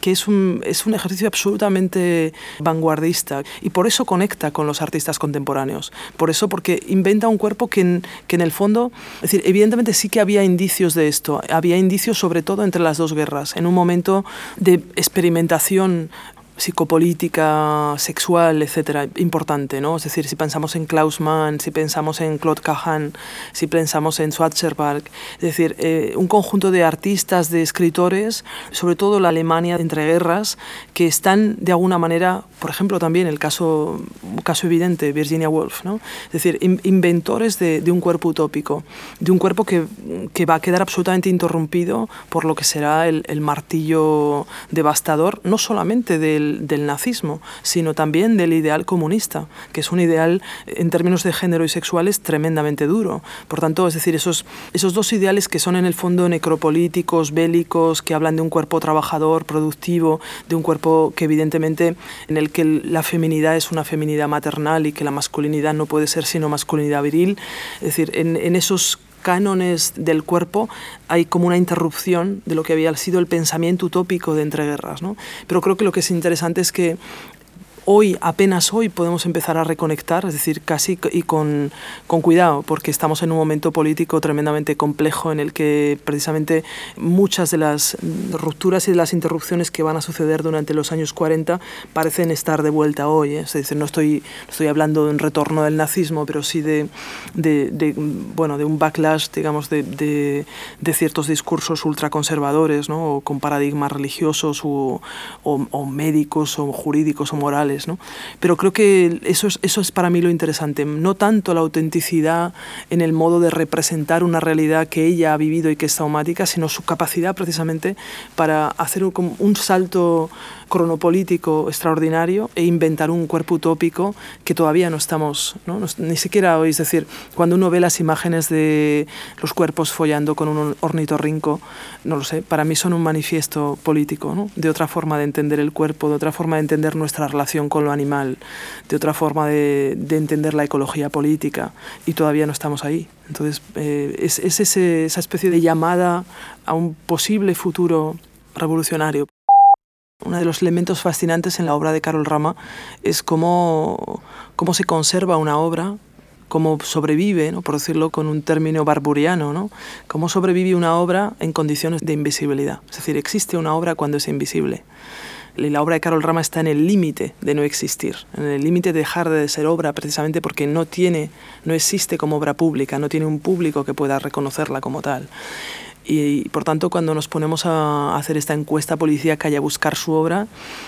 que 0.00 0.10
es 0.10 0.26
un, 0.26 0.62
es 0.64 0.86
un 0.86 0.94
ejercicio 0.94 1.28
absolutamente 1.28 2.32
vanguardista 2.58 3.42
y 3.60 3.70
por 3.70 3.86
eso 3.86 4.04
conecta 4.04 4.50
con 4.50 4.66
los 4.66 4.82
artistas 4.82 5.18
contemporáneos. 5.18 5.92
Por 6.16 6.30
eso, 6.30 6.48
porque 6.48 6.82
inventa 6.88 7.28
un 7.28 7.38
cuerpo 7.38 7.68
que 7.68 7.80
en, 7.80 8.02
que 8.26 8.36
en 8.36 8.42
el 8.42 8.52
fondo, 8.52 8.90
es 9.16 9.32
decir, 9.32 9.42
evidentemente 9.44 9.92
sí 9.92 10.08
que 10.08 10.20
había 10.20 10.42
indicios 10.42 10.94
de 10.94 11.08
esto, 11.08 11.40
había 11.50 11.76
indicios 11.76 12.18
sobre 12.18 12.42
todo 12.42 12.64
entre 12.64 12.82
las 12.82 12.98
dos 12.98 13.12
guerras, 13.14 13.56
en 13.56 13.66
un 13.66 13.74
momento 13.74 14.24
de 14.56 14.74
experimentación 14.96 16.10
psicopolítica, 16.56 17.94
sexual, 17.98 18.62
etcétera, 18.62 19.08
importante, 19.16 19.80
¿no? 19.80 19.96
Es 19.96 20.04
decir, 20.04 20.26
si 20.26 20.36
pensamos 20.36 20.76
en 20.76 20.86
Klaus 20.86 21.20
Mann, 21.20 21.60
si 21.60 21.70
pensamos 21.70 22.20
en 22.20 22.38
Claude 22.38 22.62
Cahan, 22.62 23.12
si 23.52 23.66
pensamos 23.66 24.20
en 24.20 24.32
Schwarzerberg, 24.32 25.04
es 25.34 25.40
decir, 25.40 25.76
eh, 25.78 26.14
un 26.16 26.28
conjunto 26.28 26.70
de 26.70 26.84
artistas, 26.84 27.50
de 27.50 27.62
escritores, 27.62 28.44
sobre 28.70 28.96
todo 28.96 29.20
la 29.20 29.28
Alemania 29.28 29.76
entre 29.76 30.06
guerras, 30.06 30.58
que 30.94 31.06
están 31.06 31.56
de 31.58 31.72
alguna 31.72 31.98
manera, 31.98 32.44
por 32.58 32.70
ejemplo, 32.70 32.98
también 32.98 33.26
el 33.26 33.38
caso, 33.38 34.00
caso 34.42 34.66
evidente, 34.66 35.12
Virginia 35.12 35.48
Woolf, 35.48 35.84
¿no? 35.84 36.00
Es 36.26 36.32
decir, 36.32 36.58
inventores 36.60 37.58
de, 37.58 37.80
de, 37.80 37.90
un 37.90 38.00
cuerpo 38.00 38.30
utópico, 38.30 38.84
de 39.20 39.30
un 39.30 39.38
cuerpo 39.38 39.64
que, 39.64 39.84
que, 40.32 40.46
va 40.46 40.54
a 40.54 40.60
quedar 40.60 40.82
absolutamente 40.82 41.28
interrumpido 41.28 42.08
por 42.30 42.44
lo 42.44 42.54
que 42.54 42.64
será 42.64 43.08
el, 43.08 43.24
el 43.26 43.40
martillo 43.40 44.46
devastador, 44.70 45.40
no 45.44 45.58
solamente 45.58 46.18
del 46.18 46.45
del, 46.66 46.86
nazismo, 46.86 47.40
sino 47.62 47.94
también 47.94 48.36
del 48.36 48.52
ideal 48.52 48.84
comunista, 48.84 49.46
que 49.72 49.80
es 49.80 49.92
un 49.92 50.00
ideal 50.00 50.42
en 50.66 50.90
términos 50.90 51.22
de 51.22 51.32
género 51.32 51.64
y 51.64 51.68
sexuales 51.68 52.20
tremendamente 52.20 52.86
duro. 52.86 53.22
Por 53.48 53.60
tanto, 53.60 53.88
es 53.88 53.94
decir, 53.94 54.14
esos, 54.14 54.44
esos 54.72 54.94
dos 54.94 55.12
ideales 55.12 55.48
que 55.48 55.58
son 55.58 55.76
en 55.76 55.86
el 55.86 55.94
fondo 55.94 56.28
necropolíticos, 56.28 57.32
bélicos, 57.32 58.02
que 58.02 58.14
hablan 58.14 58.36
de 58.36 58.42
un 58.42 58.50
cuerpo 58.50 58.80
trabajador, 58.80 59.44
productivo, 59.44 60.20
de 60.48 60.54
un 60.54 60.62
cuerpo 60.62 61.12
que 61.16 61.24
evidentemente 61.24 61.96
en 62.28 62.36
el 62.36 62.50
que 62.50 62.64
la 62.64 63.02
feminidad 63.02 63.56
es 63.56 63.72
una 63.72 63.84
feminidad 63.84 64.28
maternal 64.28 64.86
y 64.86 64.92
que 64.92 65.04
la 65.04 65.10
masculinidad 65.10 65.74
no 65.74 65.86
puede 65.86 66.06
ser 66.06 66.24
sino 66.24 66.48
masculinidad 66.48 67.02
viril, 67.02 67.38
es 67.76 67.82
decir, 67.82 68.10
en, 68.14 68.36
en 68.36 68.56
esos 68.56 68.98
cánones 69.26 69.92
del 69.96 70.22
cuerpo 70.22 70.68
hay 71.08 71.24
como 71.24 71.48
una 71.48 71.56
interrupción 71.56 72.42
de 72.46 72.54
lo 72.54 72.62
que 72.62 72.74
había 72.74 72.94
sido 72.94 73.18
el 73.18 73.26
pensamiento 73.26 73.86
utópico 73.86 74.36
de 74.36 74.42
entreguerras. 74.42 75.02
¿no? 75.02 75.16
Pero 75.48 75.60
creo 75.60 75.76
que 75.76 75.84
lo 75.84 75.90
que 75.90 75.98
es 75.98 76.12
interesante 76.12 76.60
es 76.60 76.70
que 76.70 76.96
hoy, 77.86 78.18
apenas 78.20 78.74
hoy, 78.74 78.88
podemos 78.88 79.26
empezar 79.26 79.56
a 79.56 79.64
reconectar, 79.64 80.26
es 80.26 80.34
decir, 80.34 80.60
casi 80.60 80.98
y 81.12 81.22
con, 81.22 81.70
con, 82.06 82.20
cuidado, 82.20 82.62
porque 82.62 82.90
estamos 82.90 83.22
en 83.22 83.30
un 83.30 83.38
momento 83.38 83.70
político 83.72 84.20
tremendamente 84.20 84.76
complejo 84.76 85.32
en 85.32 85.40
el 85.40 85.52
que 85.52 85.98
precisamente 86.04 86.64
muchas 86.96 87.50
de 87.52 87.58
las 87.58 87.96
rupturas 88.32 88.88
y 88.88 88.90
de 88.90 88.96
las 88.96 89.12
interrupciones 89.12 89.70
que 89.70 89.84
van 89.84 89.96
a 89.96 90.00
suceder 90.00 90.42
durante 90.42 90.74
los 90.74 90.90
años 90.92 91.12
40 91.12 91.60
parecen 91.92 92.30
estar 92.30 92.62
de 92.62 92.70
vuelta 92.70 93.08
hoy. 93.08 93.36
¿eh? 93.36 93.40
Es 93.40 93.52
decir, 93.52 93.78
no 93.78 93.84
estoy, 93.84 94.22
estoy 94.48 94.66
hablando 94.66 95.04
de 95.04 95.12
un 95.12 95.20
retorno 95.20 95.62
del 95.62 95.76
nazismo, 95.76 96.26
pero 96.26 96.42
sí 96.42 96.60
de, 96.60 96.88
de, 97.34 97.94
bueno, 98.34 98.58
de 98.58 98.64
un 98.64 98.80
backlash, 98.80 99.28
digamos, 99.32 99.70
de, 99.70 99.84
de, 99.84 100.92
ciertos 100.92 101.28
discursos 101.28 101.84
ultraconservadores, 101.84 102.88
¿no? 102.88 103.16
o 103.16 103.20
con 103.20 103.38
paradigmas 103.38 103.92
religiosos 103.92 104.62
o, 104.64 105.00
o 105.44 105.86
médicos 105.86 106.58
o 106.58 106.72
jurídicos 106.72 107.32
o 107.32 107.36
morales 107.36 107.75
pero 108.40 108.56
creo 108.56 108.72
que 108.72 109.20
eso 109.24 109.46
es, 109.46 109.58
eso 109.62 109.80
es 109.80 109.92
para 109.92 110.10
mí 110.10 110.20
lo 110.20 110.30
interesante, 110.30 110.84
no 110.84 111.14
tanto 111.14 111.54
la 111.54 111.60
autenticidad 111.60 112.54
en 112.90 113.00
el 113.00 113.12
modo 113.12 113.40
de 113.40 113.50
representar 113.50 114.24
una 114.24 114.40
realidad 114.40 114.88
que 114.88 115.06
ella 115.06 115.34
ha 115.34 115.36
vivido 115.36 115.70
y 115.70 115.76
que 115.76 115.86
es 115.86 115.94
traumática, 115.94 116.46
sino 116.46 116.68
su 116.68 116.84
capacidad 116.84 117.34
precisamente 117.34 117.96
para 118.34 118.68
hacer 118.68 119.04
un, 119.04 119.36
un 119.38 119.56
salto 119.56 120.30
cronopolítico 120.68 121.68
extraordinario 121.68 122.50
e 122.54 122.64
inventar 122.64 123.10
un 123.10 123.26
cuerpo 123.26 123.56
utópico 123.56 124.14
que 124.44 124.54
todavía 124.54 124.90
no 124.90 124.96
estamos, 124.96 125.56
¿no? 125.66 125.80
ni 125.98 126.16
siquiera 126.16 126.58
hoy, 126.58 126.70
es 126.70 126.78
decir, 126.78 127.06
cuando 127.34 127.56
uno 127.56 127.70
ve 127.70 127.80
las 127.80 128.00
imágenes 128.00 128.48
de 128.48 129.06
los 129.40 129.54
cuerpos 129.54 129.92
follando 129.92 130.34
con 130.34 130.48
un 130.48 130.76
ornitorrinco, 130.80 131.60
no 132.04 132.16
lo 132.16 132.24
sé, 132.24 132.42
para 132.42 132.64
mí 132.64 132.74
son 132.74 132.92
un 132.92 133.02
manifiesto 133.02 133.78
político, 133.82 134.34
¿no? 134.34 134.50
de 134.56 134.68
otra 134.68 134.88
forma 134.88 135.18
de 135.18 135.24
entender 135.24 135.60
el 135.60 135.72
cuerpo, 135.72 136.08
de 136.08 136.16
otra 136.16 136.32
forma 136.32 136.56
de 136.56 136.60
entender 136.60 136.96
nuestra 136.96 137.28
relación 137.28 137.65
con 137.68 137.84
lo 137.84 137.92
animal, 137.92 138.38
de 138.88 138.96
otra 138.96 139.14
forma 139.14 139.48
de, 139.48 139.94
de 139.96 140.16
entender 140.16 140.54
la 140.54 140.64
ecología 140.64 141.08
política, 141.08 141.72
y 142.06 142.12
todavía 142.12 142.46
no 142.46 142.52
estamos 142.52 142.84
ahí. 142.84 143.08
Entonces, 143.28 143.62
eh, 143.74 144.14
es, 144.18 144.38
esa 144.38 145.20
especie 145.20 145.50
de 145.50 145.60
llamada 145.60 146.24
a 146.64 146.74
un 146.74 146.94
posible 146.94 147.54
futuro 147.54 148.16
revolucionario. 148.54 149.26
Uno 150.24 150.38
de 150.38 150.44
los 150.44 150.62
elementos 150.62 151.02
fascinantes 151.02 151.60
en 151.60 151.66
la 151.66 151.74
obra 151.74 151.92
de 151.92 152.00
Carol 152.00 152.24
Rama 152.24 152.56
es 153.02 153.22
cómo, 153.22 154.22
cómo 154.56 154.72
se 154.72 154.84
conserva 154.84 155.36
una 155.36 155.58
obra, 155.58 155.96
cómo 156.48 156.78
sobrevive, 156.82 157.52
¿no? 157.52 157.62
por 157.62 157.74
decirlo 157.74 158.10
con 158.10 158.26
un 158.26 158.42
término 158.42 158.84
barburiano, 158.84 159.52
¿no? 159.52 159.70
cómo 160.06 160.28
sobrevive 160.28 160.74
una 160.74 160.96
obra 160.96 161.34
en 161.38 161.52
condiciones 161.52 162.00
de 162.00 162.14
invisibilidad. 162.14 162.80
Es 162.88 162.96
decir, 162.96 163.16
existe 163.16 163.58
una 163.58 163.74
obra 163.74 163.94
cuando 163.94 164.16
es 164.16 164.28
invisible. 164.28 164.84
La 165.56 165.80
obra 165.80 165.94
de 165.94 166.00
Carol 166.00 166.22
Rama 166.22 166.42
está 166.42 166.60
en 166.60 166.66
el 166.66 166.86
límite 166.86 167.34
de 167.40 167.54
no 167.54 167.62
existir, 167.62 168.16
en 168.36 168.44
el 168.44 168.62
límite 168.62 168.92
de 168.92 168.98
dejar 168.98 169.30
de 169.30 169.48
ser 169.48 169.66
obra 169.66 169.94
precisamente 169.94 170.42
porque 170.42 170.66
no 170.66 170.84
tiene, 170.84 171.30
no 171.64 171.72
existe 171.72 172.18
como 172.18 172.36
obra 172.36 172.54
pública, 172.54 172.98
no 172.98 173.08
tiene 173.08 173.24
un 173.24 173.40
público 173.40 173.84
que 173.84 173.94
pueda 173.94 174.18
reconocerla 174.18 174.82
como 174.82 175.00
tal. 175.00 175.28
Y, 176.08 176.48
por 176.50 176.62
tanto, 176.62 176.88
cuando 176.88 177.14
nos 177.14 177.26
ponemos 177.26 177.66
a 177.66 178.16
hacer 178.16 178.36
esta 178.36 178.54
encuesta 178.54 178.96
policíaca 178.96 179.48
y 179.48 179.56
a 179.56 179.60
buscar 179.60 179.96
su 179.96 180.12
obra, 180.12 180.46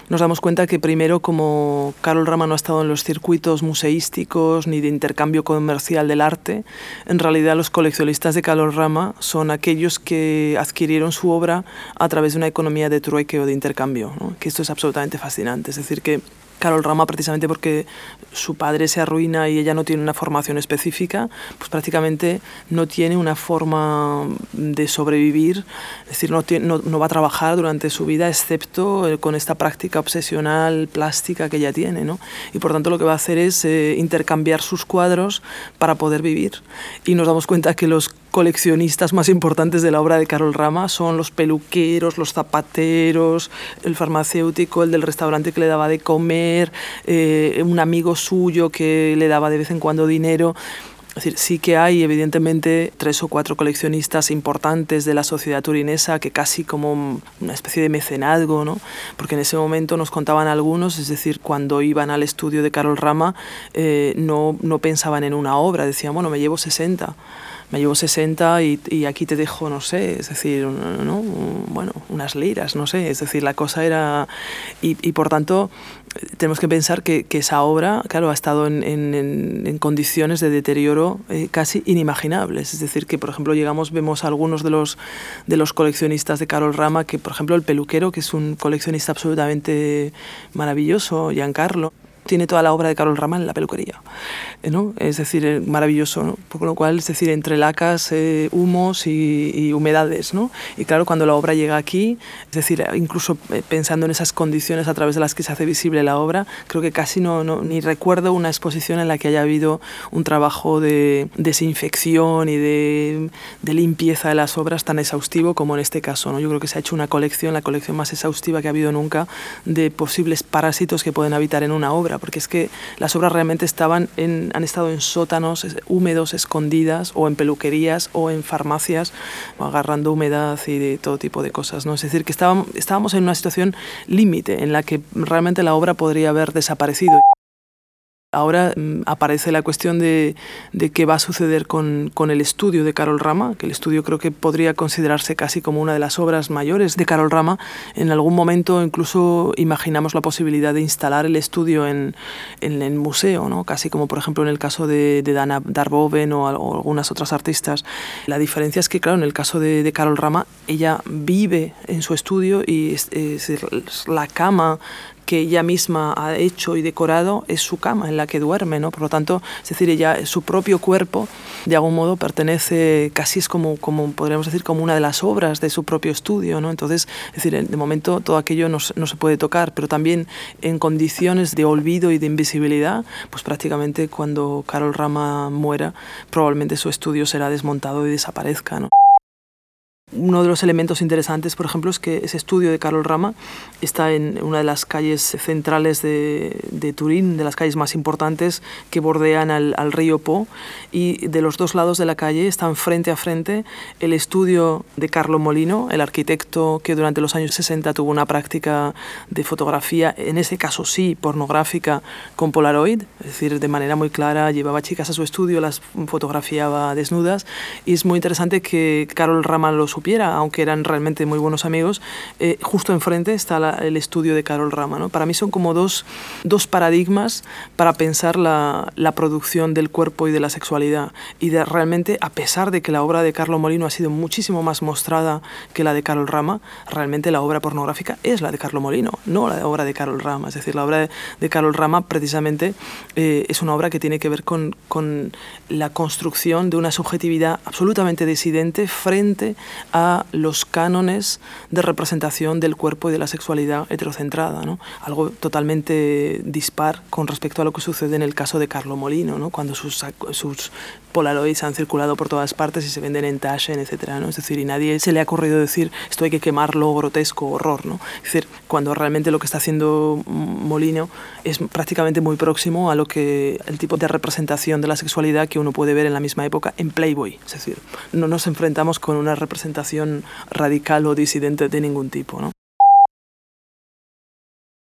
nos 0.09 0.21
damos 0.21 0.41
cuenta 0.41 0.69
que 0.69 0.79
primero, 0.79 1.19
como 1.19 1.93
Carol 2.03 2.27
Rama 2.27 2.47
no 2.47 2.53
ha 2.53 2.57
estado 2.57 2.83
en 2.83 2.89
los 2.89 3.03
circuitos 3.03 3.65
museísticos 3.65 4.69
ni 4.69 4.81
de 4.81 4.87
intercambio 4.87 5.43
comercial 5.43 6.07
del 6.07 6.21
arte, 6.21 6.65
en 7.07 7.19
realidad 7.19 7.57
los 7.57 7.69
coleccionistas 7.69 8.37
de 8.37 8.43
Carol 8.43 8.73
Rama 8.73 9.17
son 9.19 9.51
aquellos 9.51 9.99
que 9.99 10.57
adquirieron 10.59 11.11
su 11.11 11.31
obra 11.31 11.65
a 11.99 12.09
través 12.09 12.35
de 12.35 12.39
una 12.39 12.47
economía 12.47 12.89
de 12.89 13.01
trueque 13.01 13.41
o 13.41 13.47
de 13.47 13.53
intercambio, 13.53 14.13
¿no? 14.21 14.37
que 14.39 14.49
esto 14.49 14.63
es 14.63 14.71
absolutamente 14.71 15.19
fascinante. 15.19 15.71
Es 15.71 15.77
decir, 15.77 16.01
que 16.01 16.21
Carol 16.59 16.85
Rama, 16.85 17.07
precisamente 17.07 17.49
porque 17.49 17.87
su 18.33 18.55
padre 18.55 18.89
se 18.89 19.01
arruina 19.01 19.49
y 19.49 19.59
ella 19.59 19.75
no 19.75 19.85
tiene 19.85 20.03
una 20.03 20.15
formación 20.15 20.59
específica, 20.59 21.29
pues 21.59 21.71
prácticamente 21.71 22.41
no 22.71 22.87
tiene 22.87 23.17
una 23.17 23.37
forma 23.37 24.27
de 24.53 24.89
sobrevivir, 24.89 25.65
es 26.03 26.21
decir, 26.21 26.31
no, 26.31 26.99
va 26.99 27.07
a 27.07 27.09
trabajar 27.09 27.57
durante 27.57 27.91
su 27.91 28.07
vida 28.07 28.29
excepto 28.29 29.09
eh, 29.09 29.19
con 29.19 29.35
esta 29.35 29.55
práctica 29.55 30.01
obsesional 30.01 30.89
plástica 30.89 31.49
que 31.49 31.59
ella 31.59 31.73
tiene, 31.73 32.05
¿no? 32.05 32.19
Y 32.53 32.59
por 32.59 32.73
tanto 32.73 32.91
lo 32.91 32.99
que 32.99 33.05
va 33.05 33.13
a 33.13 33.17
hacer 33.17 33.39
es 33.39 33.65
eh, 33.65 33.95
intercambiar 33.99 34.61
sus 34.63 34.85
cuadros 34.85 35.43
para 35.79 35.95
poder 35.95 36.23
vivir. 36.23 36.63
Y 37.05 37.15
nos 37.15 37.27
damos 37.27 37.47
cuenta 37.47 37.75
que 37.75 37.87
los 37.87 38.11
coleccionistas 38.31 39.13
más 39.13 39.29
importantes 39.29 39.83
de 39.83 39.91
la 39.91 40.01
obra 40.01 40.19
de 40.19 40.27
Carol 40.27 40.55
Rama 40.55 40.89
son 40.89 41.17
los 41.17 41.31
peluqueros, 41.31 42.19
los 42.19 42.33
zapateros, 42.33 43.51
el 43.85 43.97
farmacéutico, 43.97 44.83
el 44.83 44.91
del 44.91 45.03
restaurante 45.03 45.53
que 45.53 45.61
le 45.61 45.67
daba 45.67 45.89
de 45.89 45.99
comer, 45.99 46.73
eh, 47.07 47.63
un 47.65 47.79
amigo 47.79 48.17
suyo 48.17 48.71
que 48.71 49.15
le 49.17 49.29
daba 49.29 49.51
de 49.51 49.59
vez 49.59 49.71
en 49.71 49.81
cuando 49.81 50.07
dinero. 50.07 50.55
Es 51.09 51.25
decir, 51.25 51.39
sí 51.39 51.59
que 51.59 51.77
hay 51.77 52.05
evidentemente 52.05 52.93
tres 52.97 53.25
o 53.25 53.29
cuatro 53.29 53.57
coleccionistas 53.57 54.31
importantes 54.31 55.05
de 55.05 55.15
la 55.15 55.25
sociedad 55.25 55.63
turinesa 55.63 56.21
que 56.21 56.31
casi 56.31 56.63
como 56.63 57.21
una 57.41 57.55
especie 57.55 57.83
de 57.83 57.89
mecenazgo, 57.89 58.65
¿no? 58.65 58.79
porque 59.17 59.35
en 59.35 59.41
ese 59.41 59.57
momento 59.57 59.97
nos 59.97 60.13
contaban 60.13 60.47
algunos, 60.47 60.97
es 61.01 61.09
decir, 61.09 61.41
cuando 61.41 61.83
iban 61.83 62.11
al 62.11 62.23
estudio 62.23 62.63
de 62.63 62.71
Carol 62.71 62.97
Rama 62.97 63.35
eh, 63.75 64.15
no, 64.17 64.57
no 64.63 64.79
pensaban 64.79 65.25
en 65.25 65.35
una 65.35 65.57
obra, 65.57 65.87
decían, 65.87 66.15
bueno, 66.15 66.31
me 66.31 66.39
llevo 66.39 66.57
60 66.57 67.17
me 67.71 67.79
llevo 67.79 67.95
60 67.95 68.63
y, 68.63 68.81
y, 68.89 69.05
aquí 69.05 69.27
te 69.27 69.37
dejo, 69.37 69.69
no 69.69 69.81
sé, 69.81 70.21
es 70.21 70.29
decir, 70.31 70.67
¿no? 70.67 71.23
bueno, 71.69 71.93
unas 72.09 72.35
liras, 72.35 72.77
no 72.77 72.87
sé, 72.87 73.11
es 73.11 73.21
decir, 73.21 73.43
la 73.43 73.55
cosa 73.55 73.85
era... 73.85 74.27
Y, 74.81 74.97
y 75.03 75.13
por 75.13 75.29
tanto, 75.29 75.71
tenemos 76.39 76.61
que 76.61 76.69
pensar 76.69 77.03
que, 77.03 77.25
que, 77.25 77.39
esa 77.39 77.63
obra, 77.63 78.03
claro, 78.09 78.31
ha 78.31 78.35
estado 78.35 78.67
en, 78.67 78.83
en, 78.83 79.65
en 79.67 79.79
condiciones 79.79 80.41
de 80.41 80.51
deterioro 80.51 81.21
eh, 81.29 81.49
casi 81.51 81.83
inimaginables. 81.85 82.75
Es 82.75 82.81
decir, 82.81 83.07
que, 83.07 83.19
por 83.19 83.31
ejemplo, 83.31 83.55
llegamos, 83.55 83.93
vemos 83.93 84.25
a 84.25 84.29
algunos 84.29 84.63
de 84.63 84.71
los, 84.71 84.99
de 85.47 85.57
los 85.57 85.73
coleccionistas 85.73 86.39
de 86.39 86.47
Carol 86.47 86.75
Rama, 86.75 87.05
que, 87.05 87.19
por 87.19 87.33
ejemplo, 87.33 87.55
el 87.55 87.63
peluquero, 87.63 88.13
que 88.13 88.21
es 88.21 88.35
un 88.35 88.57
coleccionista 88.57 89.13
absolutamente 89.13 90.13
maravilloso, 90.55 91.31
Giancarlo, 91.31 91.93
tiene 92.29 92.47
toda 92.47 92.63
la 92.63 92.73
obra 92.73 92.89
de 92.89 92.95
Carol 92.95 93.17
Rama 93.17 93.37
en 93.37 93.47
la 93.47 93.55
peluquería. 93.55 94.01
Eh, 94.63 94.71
¿no? 94.71 94.95
Es 94.99 95.17
decir, 95.17 95.45
eh, 95.45 95.61
maravilloso, 95.61 96.23
¿no? 96.23 96.37
por 96.49 96.63
lo 96.63 96.77
cual, 96.77 96.99
es 96.99 97.07
decir, 97.09 97.31
entre 97.31 97.57
lacas, 97.57 98.13
eh, 98.13 98.49
humos 98.53 99.07
y, 99.09 99.73
humedades. 99.73 100.35
¿no? 100.35 100.51
Y 100.77 100.85
claro, 100.85 101.05
cuando 101.05 101.27
la 101.27 101.35
obra 101.35 101.55
llega 101.55 101.77
aquí, 101.77 102.19
es 102.47 102.53
decir, 102.53 102.85
incluso 102.95 103.37
pensando 103.69 104.07
en 104.07 104.11
esas 104.11 104.33
condiciones 104.33 104.89
a 104.89 104.95
través 104.95 105.15
de 105.15 105.21
las 105.21 105.35
que 105.35 105.43
se 105.43 105.53
hace 105.53 105.65
visible 105.65 106.03
la 106.03 106.19
obra, 106.19 106.47
creo 106.69 106.83
que 106.83 106.93
casi 106.93 107.21
no, 107.21 107.45
no 107.45 107.63
ni 107.63 107.81
recuerdo 107.81 108.33
una 108.33 108.49
exposición 108.49 109.01
en 109.01 109.09
la 109.09 109.19
que 109.19 109.29
haya 109.29 109.43
habido 109.43 109.81
un 110.11 110.25
trabajo 110.25 110.81
de 110.81 111.29
desinfección 111.37 112.49
y 112.49 112.57
de, 112.57 113.31
de, 113.63 113.75
limpieza 113.75 114.29
de 114.29 114.35
las 114.35 114.59
obras 114.59 114.85
tan 114.85 114.99
exhaustivo 114.99 115.55
como 115.55 115.75
en 115.75 115.81
este 115.81 116.01
caso. 116.01 116.33
¿no? 116.33 116.41
Yo 116.41 116.49
creo 116.49 116.61
que 116.61 116.69
se 116.69 116.79
ha 116.79 116.81
hecho 116.81 116.95
una 116.95 117.09
colección, 117.09 117.55
la 117.55 117.63
colección 117.63 117.97
más 117.97 118.13
exhaustiva 118.13 118.61
que 118.61 118.69
ha 118.69 118.71
habido 118.71 118.93
nunca, 118.93 119.29
de 119.65 119.91
posibles 119.91 120.43
parásitos 120.43 121.03
que 121.03 121.13
pueden 121.13 121.33
habitar 121.33 121.63
en 121.63 121.73
una 121.73 121.93
obra, 121.93 122.18
porque 122.19 122.39
es 122.39 122.49
que 122.49 122.71
las 122.99 123.17
obras 123.17 123.33
realmente 123.33 123.65
estaban 123.65 124.09
en, 124.17 124.51
han 124.55 124.65
estado 124.65 124.91
en 124.91 125.01
sótanos 125.01 125.67
húmedos, 125.87 126.35
escondidas, 126.35 127.13
o 127.15 127.29
en 127.29 127.37
peluquerías, 127.37 128.11
o 128.13 128.31
en 128.31 128.43
farmacias, 128.43 129.13
agarrando 129.59 130.13
humedad 130.13 130.59
y 130.67 130.79
de 130.79 130.99
todo 130.99 131.19
tipo 131.19 131.43
de 131.43 131.51
cosas. 131.51 131.87
¿no? 131.87 131.95
Es 131.95 132.03
decir, 132.03 132.25
que 132.25 132.33
estábamos, 132.33 132.69
estábamos 132.75 133.15
en 133.15 133.23
una 133.23 133.35
situación 133.35 133.75
límite 134.07 134.63
en 134.63 134.73
la 134.73 134.83
que 134.83 135.01
realmente 135.15 135.63
la 135.63 135.75
obra 135.75 135.95
podría 135.95 136.31
haber 136.31 136.53
desaparecido. 136.53 137.21
Ahora 138.31 138.75
mm, 138.77 139.05
aparece 139.07 139.53
la 139.53 139.63
cuestión 139.63 139.99
de, 139.99 140.37
qué 140.93 141.07
va 141.07 141.15
a 141.15 141.19
suceder 141.19 141.67
con, 141.67 142.13
el 142.29 142.41
estudio 142.43 142.85
de 142.85 142.93
Carol 142.93 143.19
Rama, 143.19 143.55
que 143.57 143.65
el 143.65 143.73
estudio 143.73 144.05
creo 144.05 144.19
que 144.19 144.31
podría 144.31 144.75
considerarse 144.75 145.35
casi 145.35 145.63
como 145.63 145.81
una 145.81 145.95
de 145.95 145.99
las 145.99 146.19
obras 146.19 146.51
mayores 146.51 146.99
de 146.99 147.07
Carol 147.07 147.31
Rama. 147.31 147.59
En 147.95 148.11
algún 148.11 148.35
momento 148.35 148.83
incluso 148.83 149.55
imaginamos 149.57 150.15
la 150.15 150.21
posibilidad 150.21 150.75
de 150.75 150.83
instalar 150.83 151.25
el 151.25 151.37
estudio 151.37 151.87
en, 151.87 152.15
en 152.61 152.99
museo, 152.99 153.49
¿no? 153.49 153.65
casi 153.65 153.89
como 153.89 154.09
por 154.09 154.19
ejemplo 154.19 154.43
en 154.43 154.51
el 154.51 154.59
caso 154.59 154.87
de, 154.87 155.23
Dana 155.23 155.63
Darboven 155.65 156.35
o, 156.35 156.49
algunas 156.49 157.11
otras 157.11 157.33
artistas. 157.33 157.87
La 158.27 158.37
diferencia 158.37 158.81
es 158.81 158.91
que, 158.91 159.01
claro, 159.01 159.17
en 159.17 159.25
el 159.25 159.33
caso 159.33 159.59
de, 159.59 159.91
Carol 159.95 160.19
Rama, 160.19 160.47
ella 160.67 161.01
vive 161.07 161.73
en 161.87 162.03
su 162.03 162.13
estudio 162.13 162.63
y 162.67 162.93
es 162.93 163.09
la 164.07 164.27
cama 164.27 164.79
que 165.29 165.41
ella 165.41 165.63
misma 165.63 166.15
ha 166.17 166.39
hecho 166.39 166.79
y 166.79 166.81
decorado 166.81 167.45
es 167.49 167.61
su 167.61 167.77
cama 167.77 168.09
en 168.09 168.17
la 168.17 168.27
que 168.27 168.41
duerme, 168.41 168.81
¿no? 168.81 168.91
Por 168.91 169.03
lo 169.03 169.09
tanto, 169.11 169.43
es 169.63 169.69
decir, 169.69 169.91
ella, 169.91 170.25
su 170.25 170.41
propio 170.41 170.79
cuerpo, 170.79 171.29
de 171.67 171.77
algún 171.77 171.95
modo, 171.95 172.17
pertenece, 172.17 173.11
casi 173.13 173.39
es 173.39 173.47
como, 173.47 173.77
como 173.77 174.11
podríamos 174.13 174.47
decir, 174.47 174.65
como 174.65 174.83
una 174.83 174.95
de 174.95 175.01
las 175.01 175.23
obras 175.23 175.61
de 175.61 175.69
su 175.69 175.85
propio 175.85 176.13
estudio, 176.13 176.63
¿no? 176.63 176.71
Entonces, 176.71 177.09
es 177.27 177.45
decir, 177.45 177.69
de 177.69 177.77
momento 177.77 178.21
todo 178.21 178.39
aquello 178.39 178.71
no, 178.71 178.81
se 178.81 179.17
puede 179.19 179.37
tocar, 179.37 179.75
pero 179.75 179.87
también 179.87 180.27
en 180.63 180.79
condiciones 180.79 181.55
de 181.55 181.67
olvido 181.67 182.11
y 182.11 182.17
de 182.17 182.25
invisibilidad, 182.25 183.05
pues 183.29 183.43
prácticamente 183.43 184.09
cuando 184.09 184.65
Carol 184.67 184.95
Rama 184.95 185.51
muera, 185.51 185.93
probablemente 186.31 186.79
su 186.79 186.89
estudio 186.89 187.27
será 187.27 187.51
desmontado 187.51 188.07
y 188.07 188.11
desaparezca, 188.13 188.81
¿no? 188.81 188.89
Uno 190.13 190.43
de 190.43 190.49
los 190.49 190.63
elementos 190.63 191.03
interesantes, 191.03 191.55
por 191.55 191.67
ejemplo, 191.67 191.91
es 191.91 191.99
que 191.99 192.23
ese 192.25 192.39
estudio 192.39 192.71
de 192.71 192.79
Carol 192.79 193.05
Rama 193.05 193.35
está 193.83 194.13
en 194.13 194.43
una 194.43 194.59
de 194.59 194.65
las 194.65 194.87
calles 194.87 195.37
centrales 195.39 196.01
de, 196.01 196.95
Turín, 196.97 197.37
de 197.37 197.45
las 197.45 197.57
calles 197.57 197.77
más 197.77 197.95
importantes 197.95 198.63
que 198.91 199.01
bordean 199.01 199.51
al, 199.51 199.75
al, 199.77 199.93
río 199.93 200.19
Po, 200.19 200.47
y 200.93 201.27
de 201.27 201.43
los 201.43 201.59
dos 201.59 201.75
lados 201.75 201.99
de 201.99 202.07
la 202.07 202.15
calle 202.15 202.49
están 202.49 202.75
frente 202.75 203.11
a 203.11 203.17
frente 203.17 203.67
el 204.01 204.15
estudio 204.15 204.87
de 204.97 205.11
Carlo 205.11 205.39
Molino, 205.39 205.89
el 205.91 206.01
arquitecto 206.01 206.81
que 206.83 206.95
durante 206.95 207.21
los 207.21 207.35
años 207.35 207.55
60 207.55 207.93
tuvo 207.93 208.11
una 208.11 208.25
práctica 208.25 208.95
de 209.29 209.45
fotografía, 209.45 210.15
en 210.17 210.39
ese 210.39 210.57
caso 210.57 210.87
sí, 210.87 211.19
pornográfica, 211.21 212.03
con 212.35 212.51
Polaroid, 212.51 213.03
es 213.21 213.27
decir, 213.27 213.61
de 213.61 213.69
manera 213.69 213.95
muy 213.95 214.09
clara, 214.09 214.51
llevaba 214.53 214.81
chicas 214.81 215.11
a 215.11 215.13
su 215.13 215.23
estudio, 215.23 215.61
las 215.61 215.83
fotografiaba 216.07 216.95
desnudas, 216.95 217.47
y 217.85 217.93
es 217.93 218.07
muy 218.07 218.17
interesante 218.17 218.63
que 218.63 219.07
Carol 219.15 219.45
Rama 219.45 219.71
los 219.71 219.98
aunque 220.35 220.63
eran 220.63 220.85
realmente 220.85 221.27
muy 221.27 221.39
buenos 221.39 221.65
amigos, 221.65 222.01
eh, 222.39 222.59
justo 222.63 222.93
enfrente 222.93 223.35
está 223.35 223.59
el 223.83 223.97
estudio 223.97 224.35
de 224.35 224.45
Carol 224.45 224.71
Rama. 224.71 224.99
¿no? 224.99 225.09
Para 225.09 225.27
mí 225.27 225.35
son 225.35 225.51
como 225.51 225.75
dos, 225.75 226.05
dos 226.45 226.67
paradigmas 226.67 227.45
para 227.77 227.93
pensar 227.93 228.37
la, 228.37 228.93
la, 228.97 229.13
producción 229.13 229.75
del 229.75 229.91
cuerpo 229.91 230.29
y 230.29 230.33
de 230.33 230.41
la 230.41 230.51
sexualidad. 230.51 231.13
Y 231.41 231.51
de, 231.51 231.65
realmente, 231.65 232.19
a 232.21 232.31
pesar 232.31 232.71
de 232.71 232.83
que 232.83 232.93
la 232.93 233.03
obra 233.03 233.23
de 233.23 233.33
Carlo 233.33 233.59
Molino 233.59 233.87
ha 233.87 233.91
sido 233.91 234.11
muchísimo 234.11 234.63
más 234.63 234.83
mostrada 234.83 235.43
que 235.73 235.85
la 235.85 235.95
de 235.95 236.03
Carol 236.03 236.29
Rama, 236.29 236.61
realmente 236.91 237.31
la 237.31 237.41
obra 237.41 237.61
pornográfica 237.61 238.19
es 238.23 238.41
la 238.41 238.53
de 238.53 238.59
Carlo 238.59 238.81
Molino, 238.81 239.11
no 239.27 239.49
la 239.49 239.67
obra 239.67 239.85
de 239.85 239.95
Carol 239.95 240.21
Rama. 240.21 240.49
Es 240.49 240.55
decir, 240.55 240.75
la 240.75 240.85
obra 240.85 241.09
de, 241.41 241.49
Carol 241.49 241.75
Rama 241.75 242.03
precisamente 242.03 242.75
eh, 243.17 243.47
es 243.49 243.63
una 243.63 243.75
obra 243.75 243.91
que 243.91 243.99
tiene 243.99 244.19
que 244.19 244.29
ver 244.29 244.45
con, 244.45 244.77
con 244.89 245.33
la 245.69 245.91
construcción 245.91 246.71
de 246.71 246.77
una 246.77 246.93
subjetividad 246.93 247.61
absolutamente 247.65 248.27
disidente 248.27 248.87
frente 248.87 249.57
a 249.93 250.27
los 250.33 250.65
cánones 250.65 251.41
de 251.71 251.83
representación 251.83 252.61
del 252.61 252.77
cuerpo 252.77 253.09
y 253.09 253.13
de 253.13 253.19
la 253.19 253.27
sexualidad 253.27 253.87
heterocentrada, 253.91 254.63
¿no? 254.65 254.79
algo 255.01 255.31
totalmente 255.31 256.41
dispar 256.45 257.03
con 257.11 257.27
respecto 257.27 257.63
a 257.63 257.65
lo 257.65 257.73
que 257.73 257.81
sucede 257.81 258.17
en 258.17 258.23
el 258.23 258.35
caso 258.35 258.59
de 258.59 258.69
Carlo 258.69 258.97
Molino, 258.97 259.39
¿no? 259.39 259.51
cuando 259.51 259.75
sus, 259.75 260.03
Polaroids 261.13 261.65
han 261.65 261.75
circulado 261.75 262.17
por 262.17 262.29
todas 262.29 262.53
partes 262.55 262.85
y 262.85 262.89
se 262.91 263.01
venden 263.01 263.25
en 263.25 263.39
Taschen, 263.39 263.79
etc. 263.79 264.11
¿no? 264.21 264.29
Es 264.29 264.37
decir, 264.37 264.59
y 264.59 264.65
nadie 264.65 265.01
se 265.01 265.13
le 265.13 265.21
ha 265.21 265.23
ocurrido 265.23 265.59
decir 265.59 265.91
esto 266.11 266.25
hay 266.25 266.31
que 266.31 266.39
quemarlo, 266.39 266.95
grotesco, 266.95 267.49
horror. 267.49 267.87
¿no? 267.87 267.99
Es 268.19 268.25
decir, 268.25 268.47
cuando 268.69 268.95
realmente 268.95 269.31
lo 269.31 269.39
que 269.39 269.47
está 269.47 269.59
haciendo 269.59 270.23
Molino 270.27 271.09
es 271.45 271.59
prácticamente 271.59 272.21
muy 272.21 272.37
próximo 272.37 272.91
a 272.91 272.95
lo 272.95 273.07
que 273.07 273.59
el 273.67 273.79
tipo 273.79 273.97
de 273.97 274.07
representación 274.07 274.81
de 274.81 274.89
la 274.89 274.97
sexualidad 274.97 275.49
que 275.49 275.59
uno 275.59 275.73
puede 275.73 275.95
ver 275.95 276.07
en 276.07 276.13
la 276.13 276.21
misma 276.21 276.45
época 276.45 276.75
en 276.77 276.91
Playboy. 276.91 277.39
Es 277.47 277.53
decir, 277.53 277.79
no 278.13 278.29
nos 278.29 278.47
enfrentamos 278.47 278.99
con 278.99 279.17
una 279.17 279.35
representación 279.35 279.78
radical 280.51 281.07
o 281.07 281.15
disidente 281.15 281.69
de 281.69 281.81
ningún 281.81 282.11
tipo. 282.11 282.41
¿no? 282.41 282.53